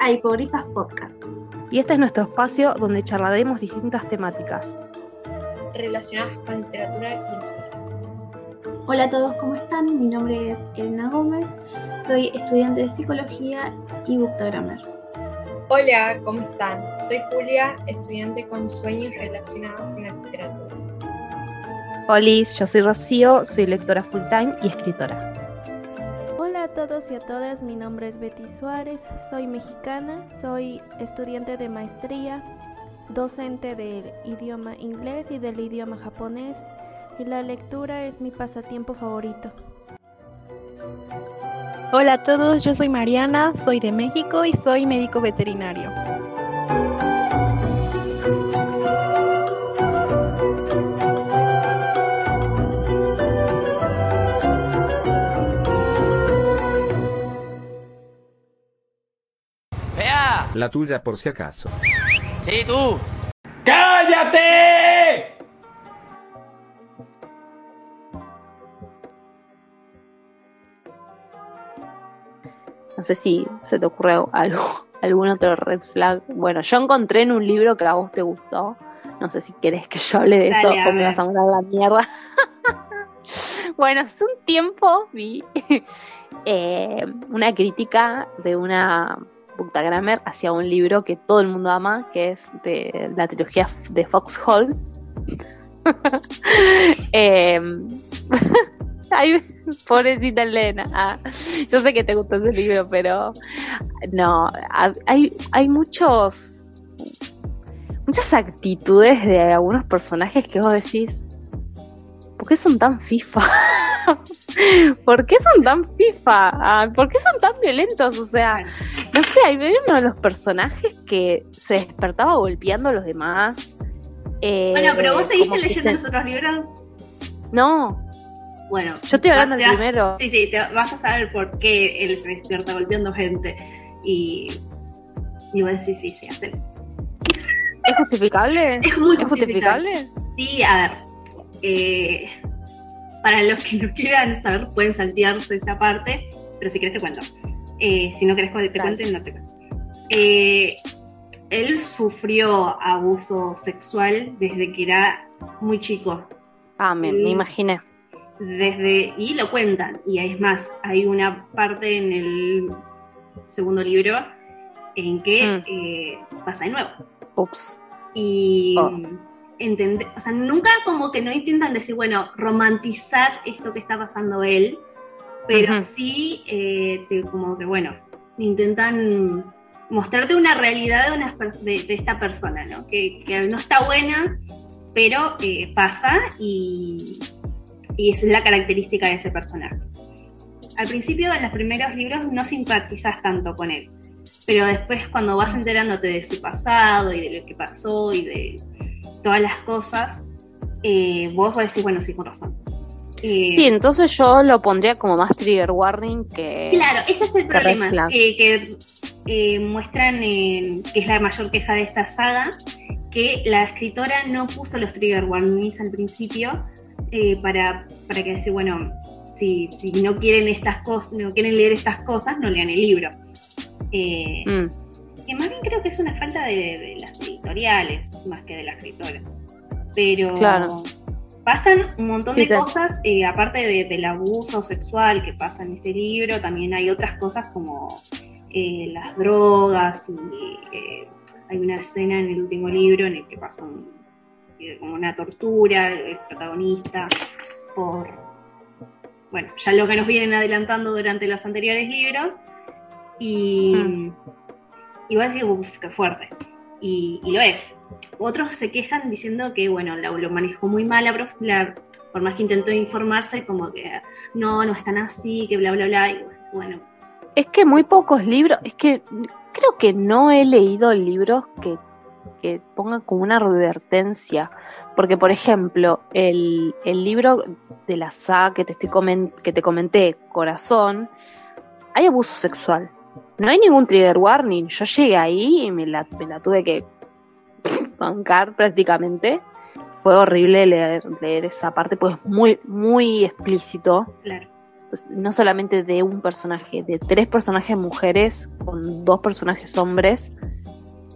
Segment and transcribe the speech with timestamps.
[0.00, 1.22] a Hipogrifas Podcast.
[1.70, 4.78] Y este es nuestro espacio donde charlaremos distintas temáticas
[5.74, 7.66] relacionadas con literatura y el cine.
[8.86, 10.00] Hola a todos, ¿cómo están?
[10.00, 11.58] Mi nombre es Elena Gómez,
[12.04, 13.72] soy estudiante de psicología
[14.06, 14.80] y bookstagrammer.
[15.68, 16.82] Hola, ¿cómo están?
[17.00, 20.76] Soy Julia, estudiante con sueños relacionados con la literatura.
[22.08, 25.29] Hola, yo soy Rocío, soy lectora full time y escritora.
[26.90, 32.42] Todos y a todas, mi nombre es Betty Suárez, soy mexicana, soy estudiante de maestría,
[33.10, 36.56] docente del idioma inglés y del idioma japonés
[37.20, 39.52] y la lectura es mi pasatiempo favorito.
[41.92, 45.99] Hola a todos, yo soy Mariana, soy de México y soy médico veterinario.
[60.60, 61.70] La tuya por si acaso.
[62.42, 62.98] Sí, tú.
[63.64, 65.38] ¡Cállate!
[72.94, 74.62] No sé si se te ocurre algo,
[75.00, 76.22] algún otro red flag.
[76.28, 78.76] Bueno, yo encontré en un libro que a vos te gustó.
[79.18, 81.62] No sé si querés que yo hable de eso o me vas a mandar la
[81.62, 82.06] mierda.
[83.78, 85.42] bueno, hace un tiempo vi
[86.44, 89.18] eh, una crítica de una
[89.60, 94.04] Bookstagrammer hacia un libro que todo el mundo ama, que es de la trilogía de
[94.04, 94.74] Foxhole.
[97.12, 97.60] eh,
[99.10, 99.44] Ay,
[99.86, 100.84] pobrecita Elena.
[100.94, 101.18] Ah,
[101.68, 103.34] yo sé que te gustó ese libro, pero
[104.12, 104.46] no,
[105.06, 106.70] hay, hay muchos
[108.06, 111.39] muchas actitudes de algunos personajes que vos decís, ¿por
[112.50, 113.40] qué son tan FIFA?
[115.04, 116.50] ¿Por qué son tan FIFA?
[116.52, 118.18] Ah, ¿Por qué son tan violentos?
[118.18, 118.56] O sea,
[119.14, 123.78] no sé, hay uno de los personajes que se despertaba golpeando a los demás.
[124.42, 126.66] Eh, bueno, pero vos seguiste leyendo los otros libros.
[127.52, 128.04] No,
[128.68, 130.16] bueno, yo estoy hablando del primero.
[130.18, 133.56] Sí, sí, te, vas a saber por qué él se despierta golpeando gente.
[134.04, 134.60] Y,
[135.54, 136.58] y vos decís, sí, sí, hacer.
[137.84, 138.80] ¿Es justificable?
[138.82, 140.10] Es muy justificable.
[140.36, 141.09] Sí, a ver.
[141.62, 142.26] Eh,
[143.22, 146.28] para los que no quieran saber, pueden saltearse esa parte,
[146.58, 147.20] pero si querés te cuento.
[147.78, 149.54] Eh, si no querés que te no te cuento.
[150.08, 150.76] Eh,
[151.50, 155.28] él sufrió abuso sexual desde que era
[155.60, 156.28] muy chico.
[156.78, 157.80] Ah, me, me imaginé
[158.40, 162.70] desde, y lo cuentan, y es más, hay una parte en el
[163.48, 164.16] segundo libro
[164.96, 165.70] en que mm.
[165.70, 166.90] eh, pasa de nuevo.
[167.36, 167.80] Ups.
[168.14, 168.90] Y oh.
[170.16, 174.78] O sea, nunca como que no intentan decir, bueno, romantizar esto que está pasando él,
[175.46, 177.94] pero sí eh, como que, bueno,
[178.38, 179.44] intentan
[179.90, 182.86] mostrarte una realidad de, una, de, esta persona, ¿no?
[182.86, 184.38] Que, que, no está buena,
[184.94, 187.18] pero eh, pasa y,
[187.96, 189.76] y esa es la característica de ese personaje.
[190.76, 193.90] Al principio, en los primeros libros, no simpatizas tanto con él,
[194.46, 198.56] pero después cuando vas enterándote de su pasado y de lo que pasó y de
[199.22, 200.24] todas las cosas,
[200.82, 202.56] eh, vos vas a decir, bueno, sí, con razón.
[203.22, 206.70] Eh, sí, entonces yo lo pondría como más trigger warning que...
[206.72, 208.78] Claro, ese es el problema, que,
[209.26, 212.50] eh, muestran, que es la mayor queja de esta saga,
[213.10, 216.64] que la escritora no puso los trigger warnings al principio,
[217.12, 218.92] eh, para, para que decir, bueno,
[219.34, 223.10] si, si no quieren estas cosas, no quieren leer estas cosas, no lean el libro.
[223.90, 224.79] Eh, mm.
[225.30, 228.72] Que más bien creo que es una falta de, las editoriales, más que de la
[228.72, 229.20] escritora.
[229.94, 230.34] Pero
[231.44, 236.40] pasan un montón de cosas, eh, aparte del abuso sexual que pasa en este libro,
[236.40, 238.02] también hay otras cosas como
[238.52, 240.76] las drogas y
[241.48, 243.88] hay una escena en el último libro en el que pasa un
[244.80, 247.06] como una tortura, el protagonista,
[247.74, 248.10] por,
[249.30, 252.34] bueno, ya lo que nos vienen adelantando durante los anteriores libros,
[253.20, 254.14] y, mm.
[255.10, 256.30] Y a decir, uff, qué fuerte,
[256.80, 257.74] y, lo es.
[258.18, 261.34] Otros se quejan diciendo que, bueno, lo, manejó muy mal la prof,
[262.12, 264.00] por más que intentó informarse, como que
[264.34, 266.24] no, no están así, que bla, bla, bla, y
[266.54, 266.80] bueno.
[267.34, 269.02] Es que muy pocos libros, es que
[269.52, 271.76] creo que no he leído libros que
[272.40, 274.50] que ponga como una advertencia.
[274.96, 277.42] Porque, por ejemplo, el, el libro
[277.86, 278.90] de la saga que te, estoy
[279.42, 281.08] que te comenté, Corazón,
[281.94, 282.90] hay abuso sexual.
[283.38, 284.66] No hay ningún trigger warning.
[284.66, 286.84] Yo llegué ahí y me la, me la tuve que
[287.98, 289.40] bancar prácticamente.
[290.02, 294.14] Fue horrible leer, leer esa parte, pues muy, muy explícito.
[294.22, 294.48] Claro.
[294.88, 300.34] pues, no solamente de un personaje, de tres personajes mujeres con dos personajes hombres.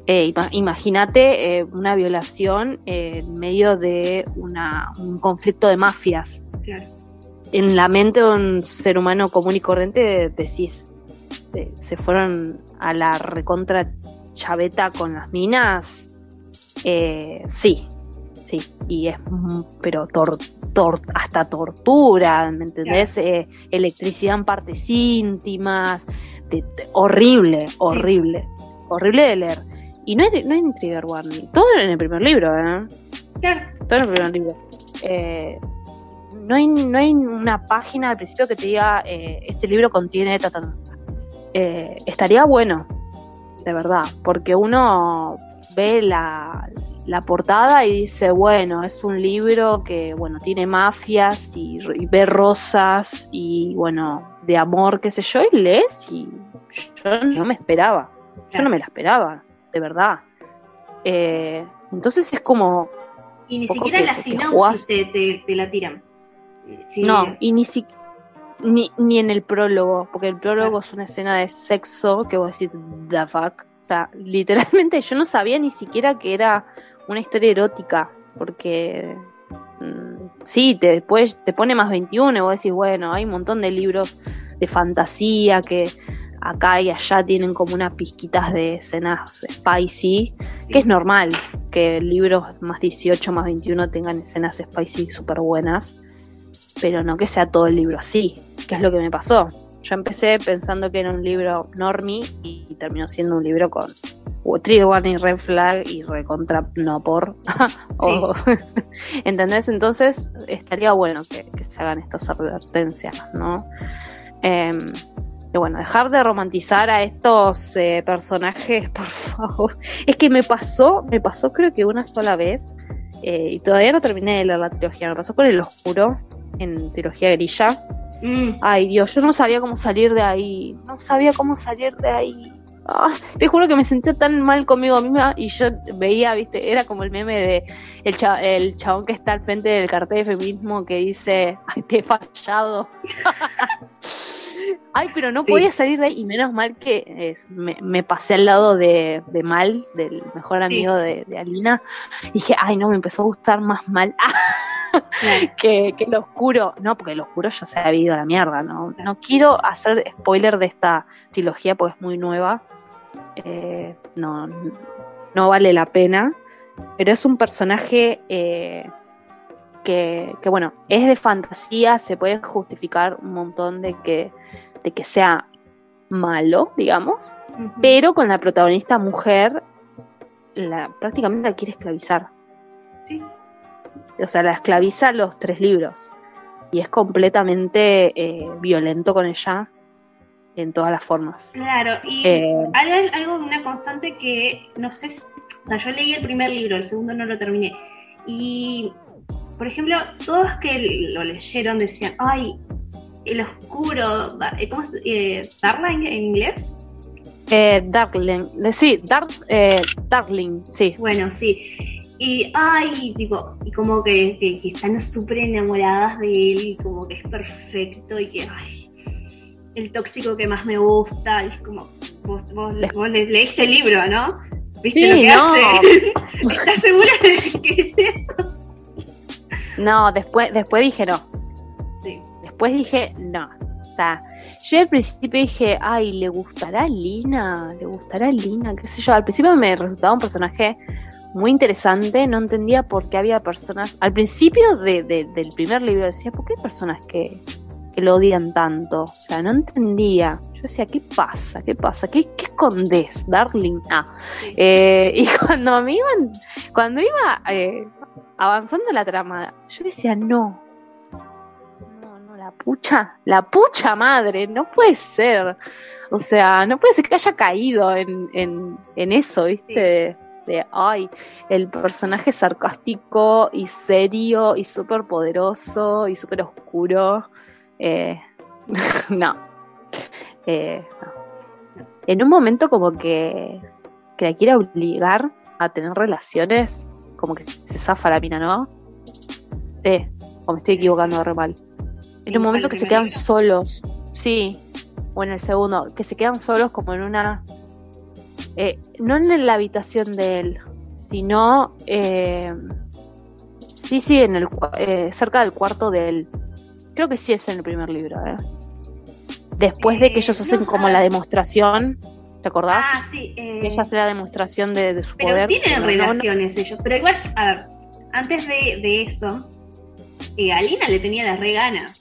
[0.06, 6.42] Eh, ima- Imagínate eh, una violación eh, en medio de una, un conflicto de mafias.
[6.62, 6.82] Claro.
[7.52, 10.92] En la mente de un ser humano común y corriente decís,
[11.54, 13.90] eh, se fueron a la recontra
[14.32, 16.08] chaveta con las minas.
[16.84, 17.88] Eh, sí,
[18.42, 20.38] sí, y es, mm, pero tor-
[20.72, 23.16] tor- hasta tortura, ¿me entendés?
[23.18, 26.06] Eh, electricidad en partes íntimas,
[26.50, 28.46] de- de- horrible, horrible,
[28.88, 29.62] horrible de leer.
[30.06, 32.86] Y no hay, no hay trigger warning, todo en el primer libro, ¿eh?
[33.40, 34.68] Claro, Todo en el primer libro.
[35.02, 35.58] Eh,
[36.42, 40.38] no, hay, no hay una página al principio que te diga, eh, este libro contiene
[40.38, 40.93] ta, ta, ta, ta.
[41.54, 42.86] Eh, estaría bueno,
[43.64, 45.38] de verdad, porque uno
[45.76, 46.68] ve la,
[47.06, 52.26] la portada y dice, bueno, es un libro que, bueno, tiene mafias y, y ve
[52.26, 56.28] rosas y, bueno, de amor, qué sé yo, y lees y
[57.04, 58.10] yo no me esperaba,
[58.50, 59.42] yo no me la esperaba,
[59.72, 60.20] de verdad.
[61.04, 62.88] Eh, entonces es como,
[63.48, 66.02] y ni siquiera que- la sinopsis te, te- te la tiran.
[66.88, 67.86] Sí, No, y ni, si-
[68.64, 72.58] ni ni en el prólogo, porque el prólogo es una escena de sexo que vos
[72.58, 72.76] decís,
[73.08, 73.66] the fuck.
[73.78, 76.66] O sea, literalmente yo no sabía ni siquiera que era
[77.08, 79.16] una historia erótica, porque
[79.80, 83.58] mm, sí, te, después te pone más 21 y vos decís, bueno, hay un montón
[83.58, 84.18] de libros
[84.58, 85.90] de fantasía que
[86.40, 90.34] acá y allá tienen como unas pizquitas de escenas spicy,
[90.68, 91.32] que es normal
[91.70, 95.96] que libros más 18, más 21 tengan escenas spicy súper buenas
[96.84, 98.38] pero no que sea todo el libro así,
[98.68, 99.48] que es lo que me pasó.
[99.82, 103.90] Yo empecé pensando que era un libro normie y, terminó siendo un libro con
[104.62, 107.36] trigger warning, red flag y recontra no por.
[107.96, 108.34] O-
[109.24, 109.70] ¿Entendés?
[109.70, 113.56] Entonces estaría bueno que, que se hagan estas advertencias, ¿no?
[114.42, 114.92] Em,
[115.54, 119.78] y bueno, dejar de romantizar a estos eh, personajes, por favor.
[120.04, 122.62] Es que me pasó, me pasó creo que una sola vez,
[123.26, 126.20] eh, y todavía no terminé de leer la trilogía, me pasó con El Oscuro,
[126.58, 127.84] en trilogía grilla.
[128.22, 130.76] Mm, Ay, Dios, yo no sabía cómo salir de ahí.
[130.86, 132.52] No sabía cómo salir de ahí.
[132.86, 136.84] Ah, te juro que me sentía tan mal conmigo misma y yo veía, viste, era
[136.84, 137.64] como el meme de
[138.04, 141.82] el, cha- el chabón que está al frente del cartel de feminismo que dice, ay,
[141.82, 142.88] te he fallado.
[144.92, 145.52] ay, pero no Sí.
[145.52, 149.22] podía salir de ahí y menos mal que es, me, me pasé al lado de,
[149.28, 150.64] de Mal, del mejor Sí.
[150.64, 151.82] amigo de, de Alina.
[152.28, 154.14] Y dije, ay, no, me empezó a gustar más Mal.
[155.60, 158.62] que, que lo oscuro, no, porque lo oscuro ya se ha ido a la mierda,
[158.62, 158.94] ¿no?
[159.04, 162.62] No quiero hacer spoiler de esta trilogía porque es muy nueva.
[163.36, 164.46] Eh, no,
[165.34, 166.32] no vale la pena.
[166.98, 168.88] Pero es un personaje eh,
[169.84, 174.32] que, que, bueno, es de fantasía, se puede justificar un montón de que,
[174.82, 175.46] de que sea
[176.08, 177.38] malo, digamos,
[177.80, 179.62] pero con la protagonista mujer,
[180.54, 182.28] la, prácticamente la quiere esclavizar.
[183.04, 183.22] Sí.
[184.18, 186.12] O sea, la esclaviza los tres libros.
[186.72, 189.68] Y es completamente eh, violento con ella
[190.56, 191.52] en todas las formas.
[191.54, 195.08] Claro, y Eh, hay algo, una constante que no sé,
[195.64, 197.72] o sea, yo leí el primer libro, el segundo no lo terminé.
[198.26, 198.92] Y,
[199.56, 202.54] por ejemplo, todos que lo leyeron decían, ay,
[203.24, 204.28] el oscuro,
[204.58, 204.90] eh, ¿cómo es?
[205.04, 206.74] Eh, ¿Darling en inglés?
[207.50, 210.94] eh, Darkling, eh, sí, Dark, eh, Darkling, sí.
[210.98, 212.00] Bueno, sí.
[212.18, 217.06] Y, ay, tipo, y como que, que- que están súper enamoradas de él y como
[217.06, 218.90] que es perfecto y que, ay,
[219.74, 221.44] el tóxico que más me gusta.
[221.44, 221.88] Y es como,
[222.22, 224.38] vos, vos, vos le- leíste el libro, ¿no?
[224.82, 225.44] ¿Viste Sí, lo que no.
[225.44, 226.12] hace?
[226.50, 227.93] ¿Estás segura de que es?
[229.78, 231.20] No, después, después dije no.
[232.02, 232.20] Sí.
[232.42, 233.48] Después dije no.
[233.80, 234.24] O sea,
[234.64, 237.72] yo al principio dije, ay, ¿le gustará Lina?
[237.78, 238.74] ¿Le gustará Lina?
[238.74, 239.12] ¿Qué sé yo?
[239.12, 240.76] Al principio me resultaba un personaje
[241.32, 243.96] muy interesante, no entendía por qué había personas.
[244.00, 247.40] Al principio de- de- del primer libro decía, ¿por qué hay personas que,
[247.94, 249.02] que lo odian tanto?
[249.04, 250.40] O sea, no entendía.
[250.54, 251.62] Yo decía, ¿qué pasa?
[251.62, 252.08] ¿Qué pasa?
[252.08, 253.80] ¿Qué, qué escondes, darling?
[253.90, 254.04] Ah.
[254.56, 256.32] Eh, y cuando me iban,
[256.72, 257.86] cuando iba eh,
[258.36, 260.60] avanzando la trama, yo decía, no.
[262.00, 265.56] No, no, la pucha, la pucha madre, no puede ser.
[266.10, 270.12] O sea, no puede ser que haya caído en, en, en eso, ¿viste?
[270.12, 270.24] Sí.
[270.46, 271.08] De, ay,
[271.48, 277.28] el personaje sarcástico y serio y súper poderoso y súper oscuro.
[277.78, 278.20] Eh,
[279.08, 279.36] no.
[280.46, 281.12] Eh, no.
[282.06, 283.60] En un momento como que,
[284.18, 286.86] que la quiere obligar a tener relaciones,
[287.24, 288.68] como que se zafa la mina, ¿no?
[289.82, 290.06] Sí,
[290.44, 291.54] o me estoy equivocando re mal.
[292.26, 293.80] En un momento que se quedan solos,
[294.12, 294.58] sí,
[295.14, 297.42] o en el segundo, que se quedan solos como en una...
[298.56, 300.58] Eh, no en la habitación de él,
[300.96, 301.74] sino...
[301.86, 302.52] Eh,
[303.68, 306.28] sí, sí, en el, eh, cerca del cuarto de él.
[306.94, 308.36] Creo que sí es en el primer libro, ¿eh?
[309.56, 311.98] Después de que ellos hacen como la demostración,
[312.44, 312.84] ¿te acordás?
[312.92, 313.32] Ah, sí.
[313.36, 315.48] Que ella hace la demostración de, su pero poder.
[315.48, 316.78] tienen no- relaciones ellos.
[316.84, 317.64] Pero igual, a ver,
[318.12, 319.48] antes de, de eso,
[320.36, 321.98] eh, a Lina le tenía las re ganas.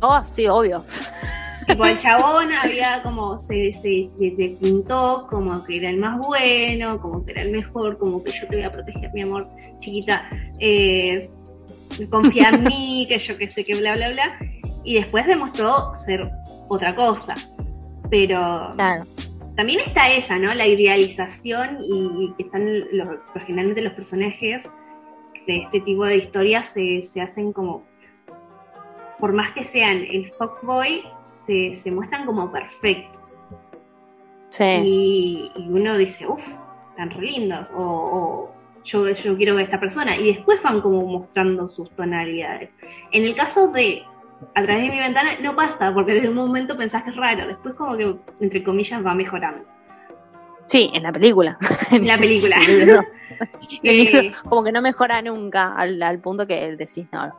[0.00, 0.82] Oh, sí, obvio.
[1.68, 6.18] Tipo, el chabón había como, se, se, se, se pintó como que era el más
[6.18, 9.46] bueno, como que era el mejor, como que yo te voy a proteger, mi amor,
[9.78, 10.26] chiquita.
[10.58, 11.28] Eh,
[12.08, 14.38] confía en mí, que yo que sé, que bla, bla, bla.
[14.84, 16.30] Y después demostró ser
[16.68, 17.34] otra cosa.
[18.10, 19.04] Pero Claro.
[19.60, 20.54] También está esa, ¿no?
[20.54, 24.72] La idealización y que están los, pues, generalmente los personajes
[25.46, 27.84] de este tipo de historias se, se hacen como,
[29.18, 33.38] por más que sean el fuckboy, se, se muestran como perfectos.
[34.48, 34.64] Sí.
[34.64, 36.54] Y, y uno dice, uff,
[36.92, 41.06] están re lindos, o, o yo, yo quiero que esta persona, y después van como
[41.06, 42.70] mostrando sus tonalidades.
[43.12, 44.04] En el caso de
[44.54, 47.46] a través de mi ventana no pasa, porque desde un momento pensás que es raro,
[47.46, 49.64] después como que, entre comillas, va mejorando.
[50.66, 51.58] Sí, en la película.
[51.90, 52.56] En la película.
[53.82, 57.32] Eh, como que no mejora nunca al, al punto que decís, no,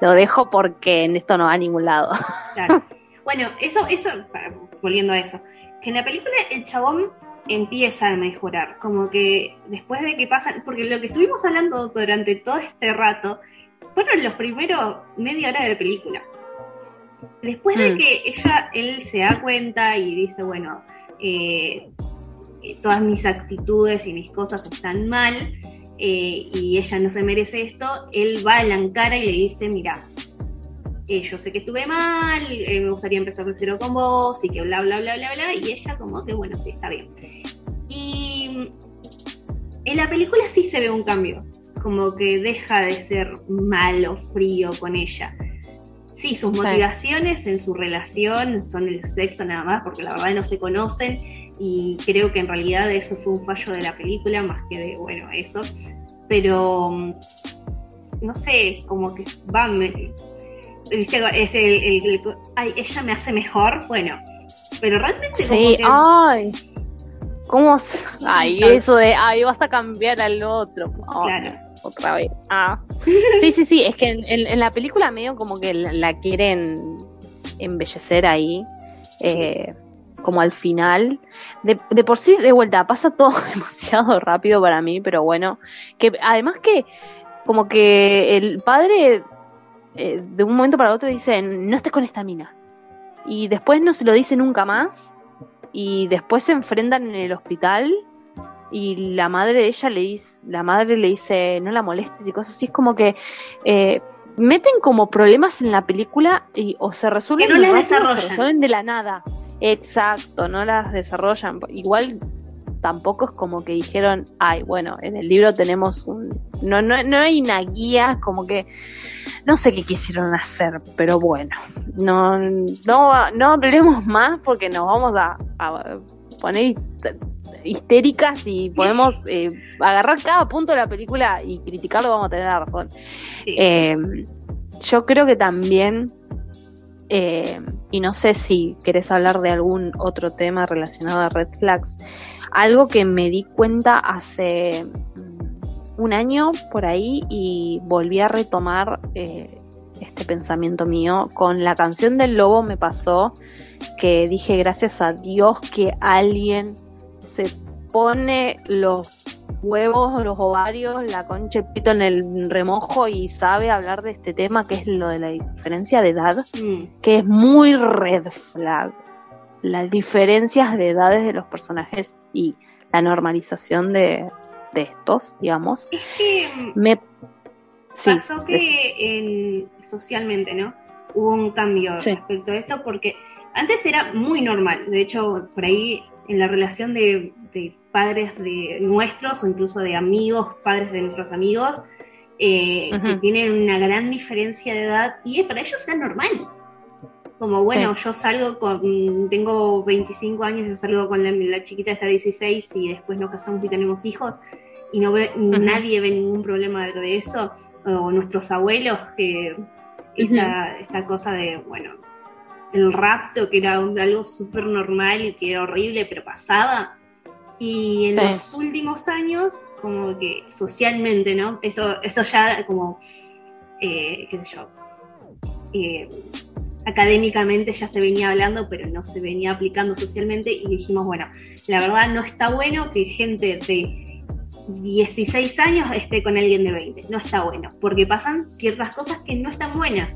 [0.00, 2.10] lo dejo porque en esto no va a ningún lado.
[2.54, 2.82] Claro.
[3.24, 4.10] Bueno, eso, eso,
[4.80, 5.40] volviendo a eso,
[5.82, 7.10] que en la película el chabón
[7.48, 12.36] empieza a mejorar, como que después de que pasan, porque lo que estuvimos hablando durante
[12.36, 13.40] todo este rato
[13.94, 16.22] fueron los primeros media hora de la película.
[17.42, 17.98] Después de Mm.
[17.98, 20.82] que ella, él se da cuenta y dice, bueno,
[21.18, 21.88] eh,
[22.62, 25.54] eh, todas mis actitudes y mis cosas están mal
[25.98, 29.68] eh, y ella no se merece esto, él va a la encara y le dice,
[29.68, 30.02] mira,
[31.08, 34.48] eh, yo sé que estuve mal, eh, me gustaría empezar de cero con vos y
[34.48, 37.08] que bla, bla, bla, bla, bla, y ella como que bueno, sí, está bien.
[37.88, 38.70] Y
[39.84, 41.44] en la película sí se ve un cambio,
[41.82, 45.34] como que deja de ser malo, frío con ella.
[46.20, 50.42] Sí, sus motivaciones en su relación son el sexo nada más, porque la verdad no
[50.42, 51.20] se conocen
[51.58, 54.96] y creo que en realidad eso fue un fallo de la película más que de,
[54.98, 55.60] bueno, eso.
[56.28, 57.14] Pero, mm,
[58.22, 59.24] no sé, es como que
[59.54, 60.12] va, me-
[60.90, 61.22] ¿viste?
[61.42, 62.20] Es el, el- el-
[62.56, 64.18] ay, ella me hace mejor, bueno,
[64.80, 66.52] pero realmente como Sí, que- ay.
[67.46, 67.76] ¿Cómo?
[68.26, 70.92] Ay, eso de, ay, vas a cambiar al otro.
[70.92, 71.52] Claro.
[71.82, 72.30] Otra vez.
[72.50, 72.80] Ah.
[73.40, 76.98] Sí, sí, sí, es que en, la película medio como que la, quieren
[77.58, 78.64] embellecer ahí.
[79.20, 79.74] eh,
[80.22, 81.18] como al final.
[81.62, 85.58] De, de por sí, de vuelta, pasa todo demasiado rápido para mí, pero bueno.
[85.98, 86.84] Que además que,
[87.46, 89.24] como que el padre
[89.96, 92.54] eh, de un momento para otro dice, no estés con esta mina.
[93.26, 95.14] Y después no se lo dice nunca más.
[95.72, 97.92] Y después se enfrentan en el hospital.
[98.70, 102.32] Y la madre de ella le dice, la madre le dice, no la molestes y
[102.32, 102.66] cosas así.
[102.66, 103.16] Es como que
[103.64, 104.00] eh,
[104.36, 108.18] meten como problemas en la película y o se resuelven Que no las desarrollan.
[108.18, 109.22] se resuelven de la nada.
[109.60, 111.60] Exacto, no las desarrollan.
[111.68, 112.18] Igual
[112.80, 116.40] tampoco es como que dijeron, ay, bueno, en el libro tenemos un...
[116.62, 118.66] No, no, no hay una guía, como que...
[119.46, 121.56] No sé qué quisieron hacer, pero bueno,
[121.96, 125.98] no, no, no hablemos más porque nos vamos a, a
[126.40, 126.74] poner
[127.64, 129.50] histéricas y podemos eh,
[129.80, 132.88] agarrar cada punto de la película y criticarlo, vamos a tener la razón.
[132.90, 133.54] Sí.
[133.58, 133.96] Eh,
[134.80, 136.08] yo creo que también,
[137.08, 141.98] eh, y no sé si querés hablar de algún otro tema relacionado a Red Flags,
[142.52, 149.00] algo que me di cuenta hace mm, un año por ahí y volví a retomar
[149.14, 151.28] este pensamiento mío.
[151.34, 153.34] Con la canción del lobo me pasó
[153.98, 156.74] que dije gracias a Dios que alguien
[157.20, 157.50] se
[157.92, 159.08] pone los
[159.62, 164.66] huevos, los ovarios, la concha, pito en el remojo y sabe hablar de este tema
[164.66, 168.92] que es lo de la diferencia de edad, Mm, que es muy red flag.
[169.62, 172.54] Las diferencias de edades de los personajes y
[172.92, 174.30] la normalización de,
[174.72, 175.88] de estos, digamos.
[175.92, 176.98] es que Me
[177.92, 178.56] sí, pasó que
[178.98, 180.72] en- socialmente, ¿no?
[181.14, 182.14] Hubo un cambio Sí.
[182.14, 183.16] respecto a esto porque
[183.52, 184.86] antes era muy normal.
[184.88, 189.96] De hecho, por ahí en la relación de, de padres de nuestros o incluso de
[189.96, 191.82] amigos, padres de nuestros amigos,
[192.38, 196.48] eh, que tienen una gran diferencia de edad y para ellos era normal.
[197.40, 202.06] Como, bueno, yo salgo con, tengo 25 años, yo salgo con la, la chiquita está
[202.06, 204.40] 16 y después nos casamos y tenemos hijos
[204.92, 207.50] y no ve, nadie ve ningún problema de eso,
[207.84, 209.56] o nuestros abuelos que
[210.16, 211.94] esta, esta cosa de, bueno,
[212.72, 216.96] el rapto, que era un- algo súper normal y que era horrible, pero pasaba.
[217.58, 218.24] Y en Sí.
[218.26, 221.58] los últimos años, como que socialmente, ¿no?
[221.62, 222.98] Esto, esto ya como,
[223.80, 224.68] eh, qué sé yo,
[225.74, 226.08] eh,
[226.86, 231.26] académicamente ya se venía hablando, pero no se venía aplicando socialmente y dijimos, bueno,
[231.66, 234.22] la verdad no está bueno que gente de
[234.68, 239.34] 16 años esté con alguien de 20, no está bueno, porque pasan ciertas cosas que
[239.34, 240.10] no están buenas,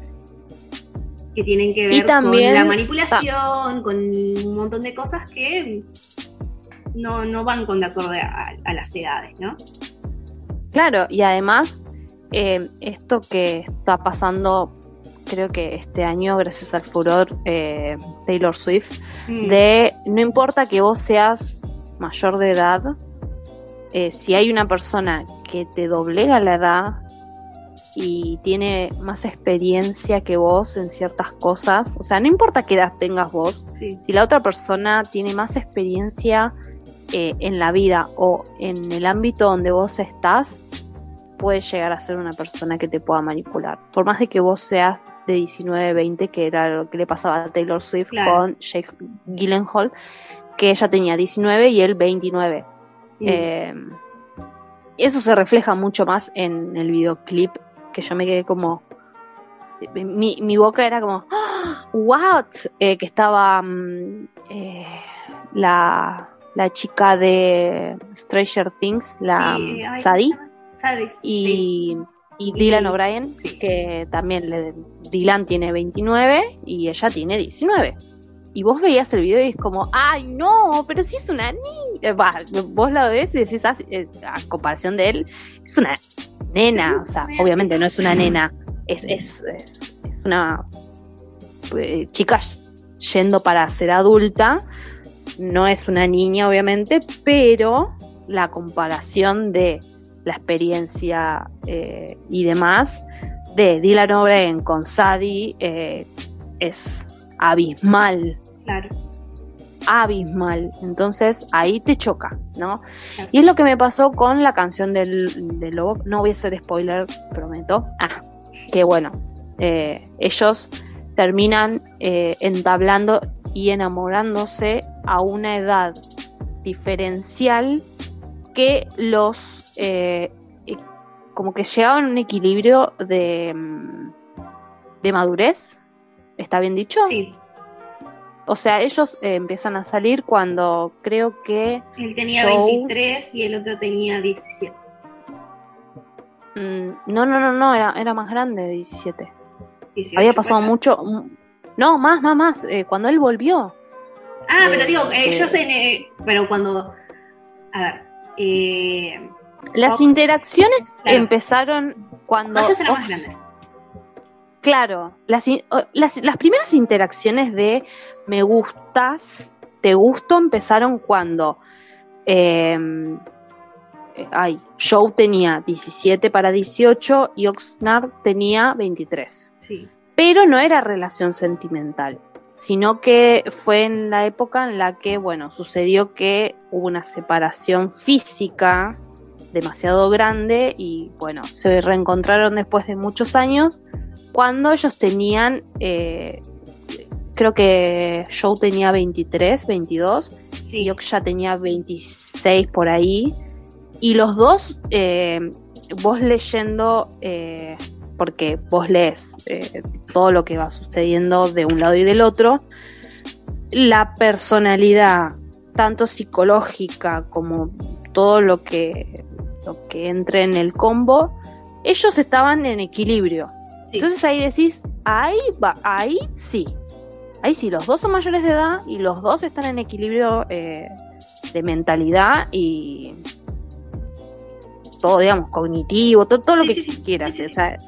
[1.35, 5.83] que tienen que Y ver también- con la manipulación, con un montón de cosas que
[6.95, 9.57] no, no van con de acuerdo a, a las edades, ¿no?
[10.73, 11.85] Claro, y además,
[12.33, 14.79] eh, esto que está pasando,
[15.27, 18.93] creo que este año, gracias al furor eh, Taylor Swift,
[19.29, 19.49] Mm.
[19.49, 21.63] de no importa que vos seas
[21.99, 22.83] mayor de edad,
[23.93, 26.93] eh, si hay una persona que te doblega la edad
[27.97, 32.93] y tiene más experiencia que vos en ciertas cosas, o sea, no importa qué edad
[32.99, 33.99] tengas vos, Sí.
[34.01, 36.53] si la otra persona tiene más experiencia
[37.13, 40.67] eh, en la vida o en el ámbito donde vos estás,
[41.39, 43.79] puede llegar a ser una persona que te pueda manipular.
[43.93, 47.45] Por más de que vos seas de 19, 20, que era lo que le pasaba
[47.45, 48.33] a Taylor Swift Claro.
[48.33, 48.89] con Jake
[49.27, 49.93] Gyllenhaal,
[50.57, 52.65] que ella tenía 19 y él 29.
[53.21, 53.27] Mm.
[53.29, 53.75] Eh,
[54.97, 57.51] eso se refleja mucho más en el videoclip,
[57.95, 58.83] que yo me quedé como...
[59.95, 62.47] Mi, mi boca era como, "Ah, ¿what?
[62.79, 64.87] Eh, que estaba mm, eh,
[65.55, 70.39] la, la chica de Stranger Things, la Sí, mm, ay, ¿cómo Sadie?
[70.77, 71.19] Sadie, sí.
[71.23, 71.99] y,
[72.39, 73.59] y Dylan O'Brien, sí.
[73.59, 74.75] que también le,
[75.11, 77.97] Dylan tiene 29 y ella tiene 19.
[78.57, 82.15] Y vos veías el video y es como, ay no, pero si es una niña.
[82.15, 82.37] Va,
[82.69, 85.27] vos la ves y decís, ah, eh, a comparación de él,
[85.63, 85.99] es una
[86.55, 87.01] nena.
[87.03, 88.53] O sea, obviamente no es una nena,
[88.87, 90.65] es, es, es, es una
[91.77, 92.39] eh, chica
[93.13, 94.59] yendo para ser adulta.
[95.39, 97.95] No es una niña, obviamente, pero
[98.29, 99.81] la comparación de
[100.25, 103.07] la experiencia eh, y demás
[103.57, 106.07] de Dylan O'Brien con Sadie eh,
[106.61, 107.07] es
[107.39, 109.04] abismal, Claro.
[109.87, 110.71] Abismal.
[110.83, 112.77] Entonces ahí te choca, ¿no?
[113.15, 113.31] Claro.
[113.33, 115.99] Y es lo que me pasó con la canción del, del lobo.
[116.05, 117.87] No voy a hacer spoiler, prometo.
[118.01, 118.23] Ah,
[118.73, 119.13] que bueno,
[119.59, 120.71] eh, ellos
[121.15, 123.21] terminan eh, entablando
[123.53, 125.95] y enamorándose a una edad
[126.63, 127.83] diferencial
[128.55, 130.33] que los eh,
[130.67, 130.77] eh,
[131.35, 134.13] como que llegaban a un equilibrio de, mm,
[135.03, 135.81] de madurez.
[136.37, 137.01] ¿Está bien dicho?
[137.05, 137.31] Sí,
[138.47, 142.67] O sea, ellos eh, empiezan a salir cuando creo que él tenía Show.
[142.67, 144.75] 23 y el otro tenía 17.
[146.57, 149.33] mm, no, no, no, no, era, era más grande de 17.
[149.95, 150.69] 18, Había pasado ser.
[150.69, 150.97] mucho.
[151.03, 151.31] mm,
[151.77, 152.65] No, más, más, más.
[152.65, 153.75] eh, cuando él volvió.
[154.49, 155.71] Ah, Eh, pero digo, ellos en.
[155.71, 156.95] eh, pero cuando.
[157.73, 158.03] A ver.
[158.37, 159.31] Eh,
[159.75, 160.01] Las Ox.
[160.03, 161.17] interacciones Claro.
[161.19, 162.61] empezaron cuando.
[162.61, 163.37] ellos eran más grandes.
[164.65, 165.47] Claro, las,
[166.39, 167.85] primeras interacciones de
[168.27, 171.59] me gustas, te gusto empezaron cuando
[172.25, 172.79] eh,
[174.31, 179.55] ay, Joe tenía 17 para 18 y Oxnard tenía 23.
[179.59, 179.87] Sí.
[180.15, 182.19] Pero no era relación sentimental,
[182.55, 187.93] sino que fue en la época en la que, bueno, sucedió que hubo una separación
[187.93, 188.99] física
[189.53, 193.83] demasiado grande y, bueno, se reencontraron después de muchos años
[194.35, 196.43] cuando ellos tenían, eh,
[197.37, 200.89] creo que Joe tenía 23, 22 Sí.
[200.89, 203.33] y ya tenía 26 por ahí.
[204.01, 205.39] Y los dos, eh,
[206.03, 207.77] vos leyendo, eh,
[208.19, 212.57] porque vos lees eh, todo lo que va sucediendo de un lado y del otro,
[213.71, 215.37] la personalidad,
[215.77, 217.71] tanto psicológica como
[218.13, 219.25] todo lo que,
[219.65, 221.39] lo que entre en el combo,
[221.85, 223.47] ellos estaban en equilibrio.
[223.95, 226.65] Entonces ahí decís, ahí va, ahí sí.
[227.43, 230.89] Ahí sí, los dos son mayores de edad y los dos están en equilibrio eh,
[231.53, 233.15] de mentalidad y
[235.01, 237.35] todo, digamos, cognitivo, todo, todo lo que sí, quieras.
[237.35, 237.55] Sí, sí, o sí.
[237.55, 237.79] sea,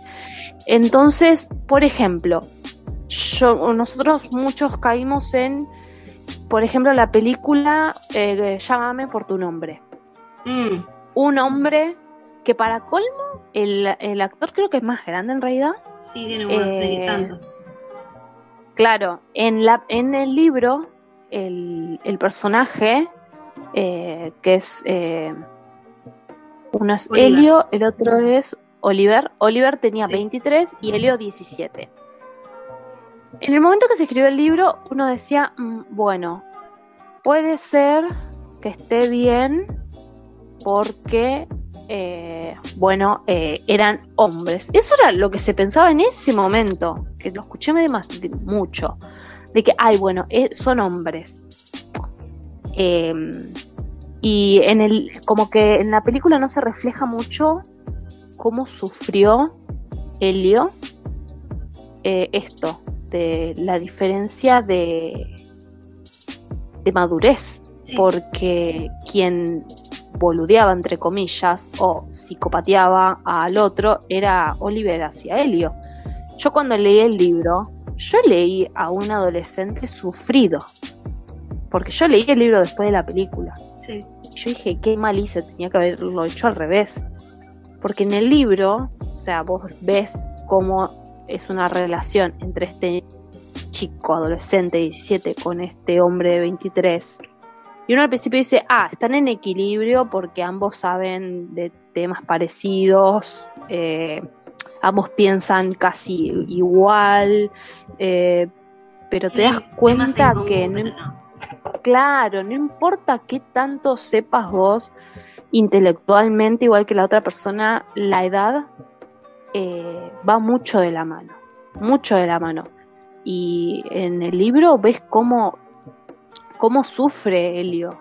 [0.67, 2.47] entonces, por ejemplo,
[3.09, 5.67] yo, nosotros muchos caímos en,
[6.49, 9.81] por ejemplo, la película eh, Llámame por tu nombre.
[10.45, 11.97] Mm, Un hombre
[12.45, 15.73] que para colmo, el, el actor creo que es más grande en realidad.
[16.01, 17.55] Sí, tiene unos Eh, treinta y tantos.
[18.75, 20.89] Claro, en, la, en el libro,
[21.31, 23.09] el, el personaje,
[23.73, 25.35] eh, que es eh,
[26.73, 27.27] uno es Oliver.
[27.27, 29.31] Helio, el otro es Oliver.
[29.39, 30.13] Oliver tenía Sí.
[30.13, 31.89] 23 y Helio 17.
[33.41, 36.43] en el momento que se escribió el libro, uno decía, mm, bueno,
[37.23, 38.05] puede ser
[38.63, 39.67] que esté bien
[40.65, 41.47] porque,
[41.89, 44.71] eh, bueno, eh, eran hombres.
[44.73, 48.29] Eso era lo que se pensaba en ese momento, que lo escuché de más, de
[48.29, 48.99] mucho,
[49.55, 51.47] de que, ay, bueno, eh, son hombres.
[52.75, 53.53] Em,
[54.21, 57.63] y en el, como que en la película no se refleja mucho
[58.37, 59.57] cómo sufrió
[60.21, 60.73] Helio
[62.03, 65.27] esto, de la diferencia de,
[66.85, 67.65] de madurez,
[67.97, 69.65] porque quien
[70.19, 75.75] boludeaba, entre comillas, o psicopateaba al otro era Oliver hacia Helio.
[76.39, 77.63] Yo cuando leí el libro,
[77.97, 80.65] yo leí a un adolescente sufrido,
[81.71, 83.55] porque yo leí el libro después de la película.
[84.35, 87.05] Yo dije, qué mal hice, tenía que haberlo hecho al revés.
[87.81, 93.05] Porque en el libro, o sea, vos ves cómo es una relación entre este
[93.71, 97.19] chico adolescente de 17 con este hombre de 23.
[97.87, 103.49] Y uno al principio dice, ah, están en equilibrio porque ambos saben de temas parecidos,
[103.69, 104.23] eh,
[104.83, 107.51] ambos piensan casi igual,
[107.99, 108.49] eh,
[109.11, 110.83] pero te das cuenta que no,
[111.83, 114.93] claro, no importa qué tanto sepas vos
[115.53, 118.67] intelectualmente, igual que la otra persona, la edad
[119.55, 121.33] eh, va mucho de la mano,
[121.81, 122.65] mucho de la mano.
[123.25, 125.59] Y en el libro ves cómo,
[126.57, 127.99] cómo sufre Helio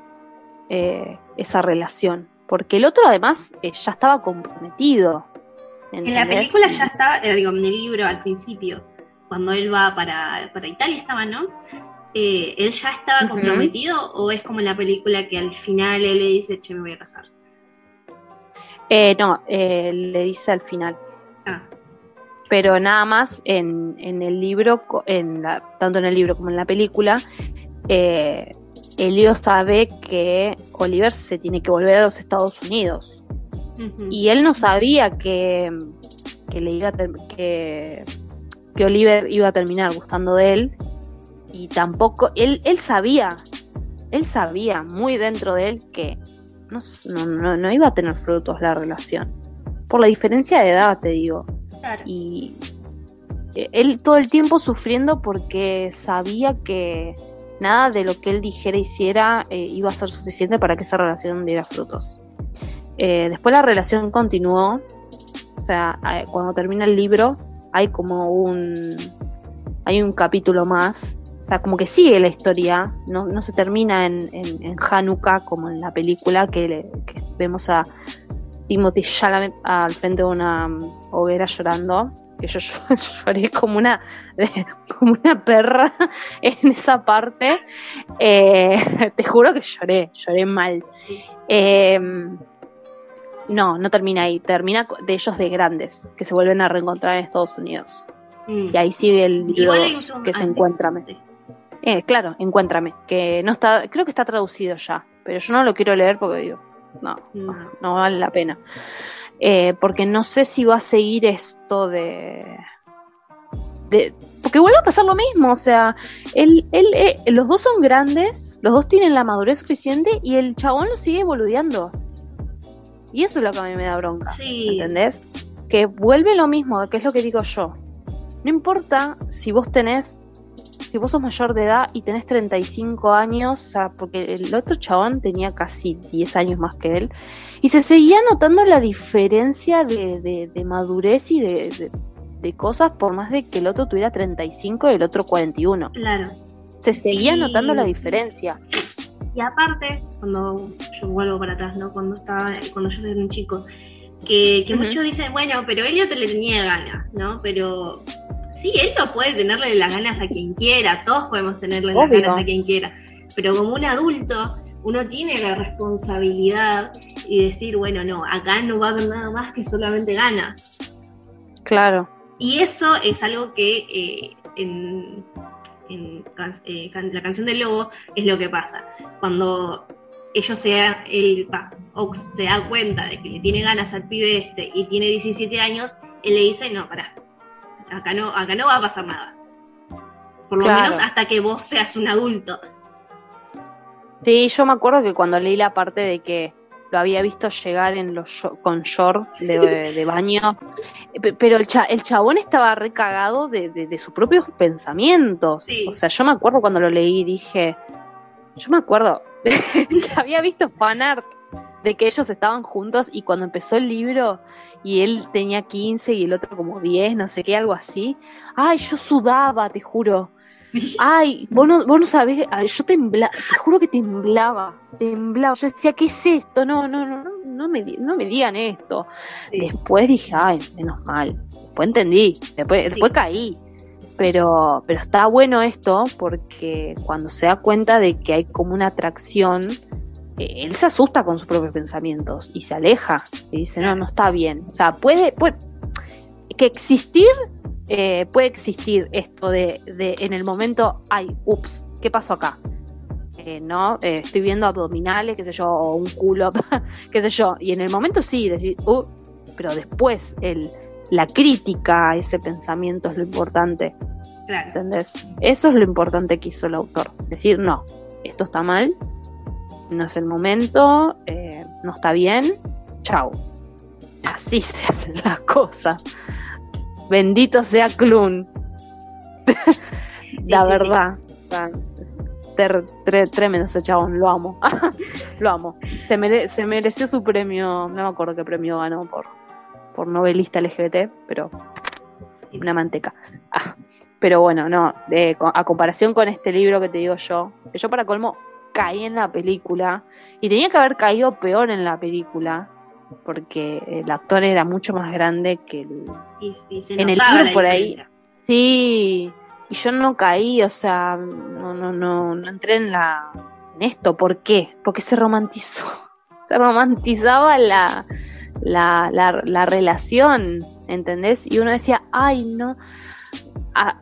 [0.70, 5.26] eh, esa relación, porque el otro además eh, ya estaba comprometido.
[5.92, 8.84] En la película ya está, digo, en el libro al principio,
[9.28, 11.48] cuando él va para, para Italia estaba, ¿no?
[12.14, 16.26] ¿Él ya estaba comprometido o es como en la película que al final él le
[16.26, 17.26] dice, che, me voy a casar?
[19.20, 20.98] no, le dice al final.
[21.46, 21.62] Ah.
[22.50, 26.66] Pero nada más en, el libro, en la, tanto en el libro como en la
[26.66, 27.22] película,
[27.88, 28.52] eh,
[28.98, 33.24] Elio sabe que Oliver se tiene que volver a los Estados Unidos.
[34.10, 35.70] Y él no sabía que,
[36.50, 38.06] que le iba que,
[38.74, 40.78] que Oliver iba a terminar gustando de él.
[41.52, 43.36] Y tampoco, él, él sabía,
[44.12, 46.18] él sabía muy dentro de él que
[46.72, 46.80] no,
[47.26, 49.34] no, no iba a tener frutos la relación
[49.88, 51.46] por la diferencia de edad, te digo.
[52.06, 52.54] Y
[53.56, 57.16] eh, él todo el tiempo sufriendo porque sabía que
[57.60, 60.98] nada de lo que él dijera hiciera eh, iba a ser suficiente para que esa
[60.98, 62.24] relación diera frutos.
[62.98, 64.82] Eh, después la relación continuó,
[65.58, 66.00] o sea,
[66.32, 67.38] cuando termina el libro
[67.74, 68.96] hay como un
[69.86, 74.06] hay un capítulo más, o sea, como que sigue la historia, no, no se termina
[74.06, 77.84] en, en, Hanukkah como en la película que, que vemos a
[78.68, 80.68] Timothy Chalamet al frente de una
[81.12, 84.02] hoguera llorando, que yo, lloré como una,
[84.98, 85.94] como una perra
[86.42, 87.58] en esa parte.
[88.20, 88.78] Eh,
[89.16, 90.84] te juro que lloré, lloré mal.
[91.48, 92.00] Eh,
[93.48, 97.26] no, no termina ahí, termina de ellos de grandes, que se vuelven a reencontrar en
[97.26, 98.08] Estados Unidos.
[98.48, 98.70] Mm.
[98.74, 99.74] Y ahí sigue el libro
[100.24, 100.92] que se encuentra.
[101.82, 105.74] Eh, claro, encuéntrame, que no está, creo que está traducido ya, pero yo no lo
[105.74, 106.58] quiero leer porque digo,
[107.02, 107.16] no,
[107.82, 108.58] no, vale la pena.
[109.48, 112.44] Eh, porque no sé si va a seguir esto de,
[113.92, 115.96] de porque vuelve a pasar lo mismo, o sea,
[116.34, 120.56] él, él, eh, los dos son grandes, los dos tienen la madurez suficiente y el
[120.56, 121.92] chabón lo sigue boludeando.
[123.14, 125.22] Y eso es lo que a mí me da bronca, ¿entendés?
[125.70, 127.76] Que vuelve lo mismo, que es lo que digo yo.
[128.44, 130.24] No importa si vos tenés
[130.96, 134.76] si vos sos mayor de edad y tenés 35 años, o sea, porque el otro
[134.76, 137.10] chabón tenía casi 10 años más que él,
[137.60, 141.92] y se seguía notando la diferencia de, madurez y de,
[142.56, 145.92] cosas, por más de que el otro tuviera 35 y el otro 41.
[145.92, 146.32] Claro.
[146.78, 148.58] Se seguía notando la diferencia.
[149.36, 150.70] Y aparte, cuando
[151.02, 151.92] yo vuelvo para atrás, ¿no?
[151.92, 153.66] Cuando estaba, cuando yo era un chico,
[154.26, 157.40] que, muchos dicen, bueno, pero Elliot le tenía ganas, ¿no?
[157.44, 158.02] Pero
[158.56, 162.38] sí, él no puede tenerle las ganas a quien quiera, todos podemos tenerle las ganas
[162.38, 162.96] a quien quiera,
[163.36, 166.94] pero como un adulto, uno tiene la responsabilidad
[167.28, 170.78] y decir, bueno, no, acá no va a haber nada más que solamente ganas.
[171.64, 172.08] Claro.
[172.38, 175.26] Y eso es algo que eh, en,
[175.90, 178.86] eh, la canción del lobo es lo que pasa.
[179.20, 179.88] Cuando
[180.34, 181.48] ellos se, él,
[181.94, 185.60] Ox se da cuenta de que le tiene ganas al pibe este y tiene 17
[185.60, 187.16] años, él le dice, no, pará,
[187.92, 189.34] acá no, acá no va a pasar nada.
[190.50, 192.60] Por lo menos hasta que vos seas un adulto.
[194.18, 196.54] Sí, yo me acuerdo que cuando leí la parte de que
[196.92, 200.58] lo había visto llegar en los con short de, de baño,
[201.22, 205.64] Pe- pero el, cha- el chabón estaba recagado de, de, de sus propios pensamientos.
[205.66, 205.86] Sí.
[205.88, 207.76] O sea, yo me acuerdo cuando lo leí, dije,
[208.56, 211.26] yo me acuerdo que había visto fanart
[211.86, 214.42] de que ellos estaban juntos y cuando empezó el libro
[214.84, 218.18] y él tenía 15 y el otro como 10, no sé qué, algo así.
[218.56, 220.32] Ay, yo sudaba, te juro.
[221.00, 225.56] Ay, vos no, vos no sabés, ay, yo temblaba, te juro que temblaba, temblaba.
[225.56, 226.66] Yo decía, ¿qué es esto?
[226.66, 229.08] No, no, no, no, no me, no me digan esto.
[229.52, 229.60] Sí.
[229.60, 231.42] Después dije, ay, menos mal.
[231.52, 232.90] Después entendí, después, Sí.
[232.90, 233.56] después caí.
[234.18, 238.88] Pero, pero está bueno esto porque cuando se da cuenta de que hay como una
[238.88, 239.68] atracción,
[240.38, 244.32] él se asusta con sus propios pensamientos y se aleja y dice, no, no está
[244.32, 244.66] bien.
[244.68, 245.56] O sea, puede, puede
[246.58, 247.30] que existir,
[247.88, 252.60] eh, puede existir esto de, de en el momento, ay, ups, ¿qué pasó acá?
[253.38, 256.50] Eh, no, Eh, estoy viendo abdominales, qué sé yo, o un culo,
[257.12, 257.56] qué sé yo.
[257.60, 259.04] Y en el momento sí, decir, uh,
[259.56, 260.72] pero después el,
[261.12, 263.96] la crítica a ese pensamiento es lo importante.
[264.48, 264.68] Claro.
[264.68, 265.28] ¿Entendés?
[265.42, 267.12] Eso es lo importante que hizo el autor.
[267.30, 267.84] Decir, no,
[268.24, 268.96] esto está mal,
[269.90, 272.58] no es el momento, eh, no está bien,
[273.02, 273.32] chau.
[274.24, 276.02] Así se hacen las cosas.
[277.10, 278.48] Bendito sea Clun.
[280.48, 281.16] La sí, verdad.
[282.00, 282.16] Es
[282.56, 284.60] ter- tre- tremendo ese chabón, lo amo.
[285.40, 285.78] lo amo.
[285.84, 289.26] Se, mere- se mereció su premio, no me acuerdo qué premio ganó por,
[289.96, 291.52] por novelista LGBT, pero
[292.54, 293.14] una manteca.
[293.52, 293.76] Ah,
[294.20, 297.90] pero bueno, no, de- a comparación con este libro que te digo yo, que yo
[297.90, 298.36] para colmo
[298.76, 300.04] caí en la película
[300.42, 302.70] y tenía que haber caído peor en la película
[303.24, 306.06] porque el actor era mucho más grande que el...
[306.42, 307.96] Y, y se En el libro por ahí.
[308.46, 309.32] Sí,
[309.70, 313.32] y yo no caí, o sea, no, no, no, no entré en la
[313.76, 314.76] en esto, ¿por qué?
[314.84, 315.86] Porque se romantizó,
[316.46, 318.06] se romantizaba la,
[318.62, 320.60] la, la, la relación,
[320.90, 321.50] ¿entendés?
[321.50, 322.76] Y uno decía, ay, no,
[323.78, 323.98] Ah,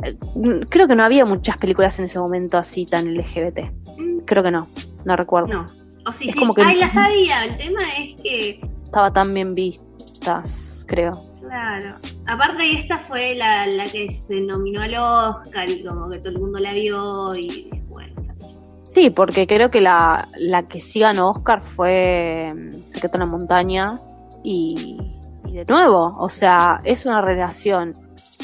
[0.69, 3.83] creo que no había muchas películas en ese momento así tan LGBT,
[4.25, 4.67] creo que no,
[5.06, 5.65] no recuerdo, No.
[6.06, 6.39] O sí, Es sí.
[6.39, 7.45] como que- Ay, la sabía.
[7.45, 11.12] El tema es que, estaba tan bien vistas, creo.
[11.39, 11.95] claro.
[12.27, 16.39] Aparte, esta fue la, la que se nominó al Oscar y como que todo el
[16.39, 18.13] mundo la vio y bueno.
[18.84, 23.25] Sí, porque creo que la, la que sí ganó Oscar fue mm, Secreto en la
[23.25, 23.99] Montaña
[24.43, 24.97] y,
[25.45, 27.93] y de nuevo, o sea, es una relación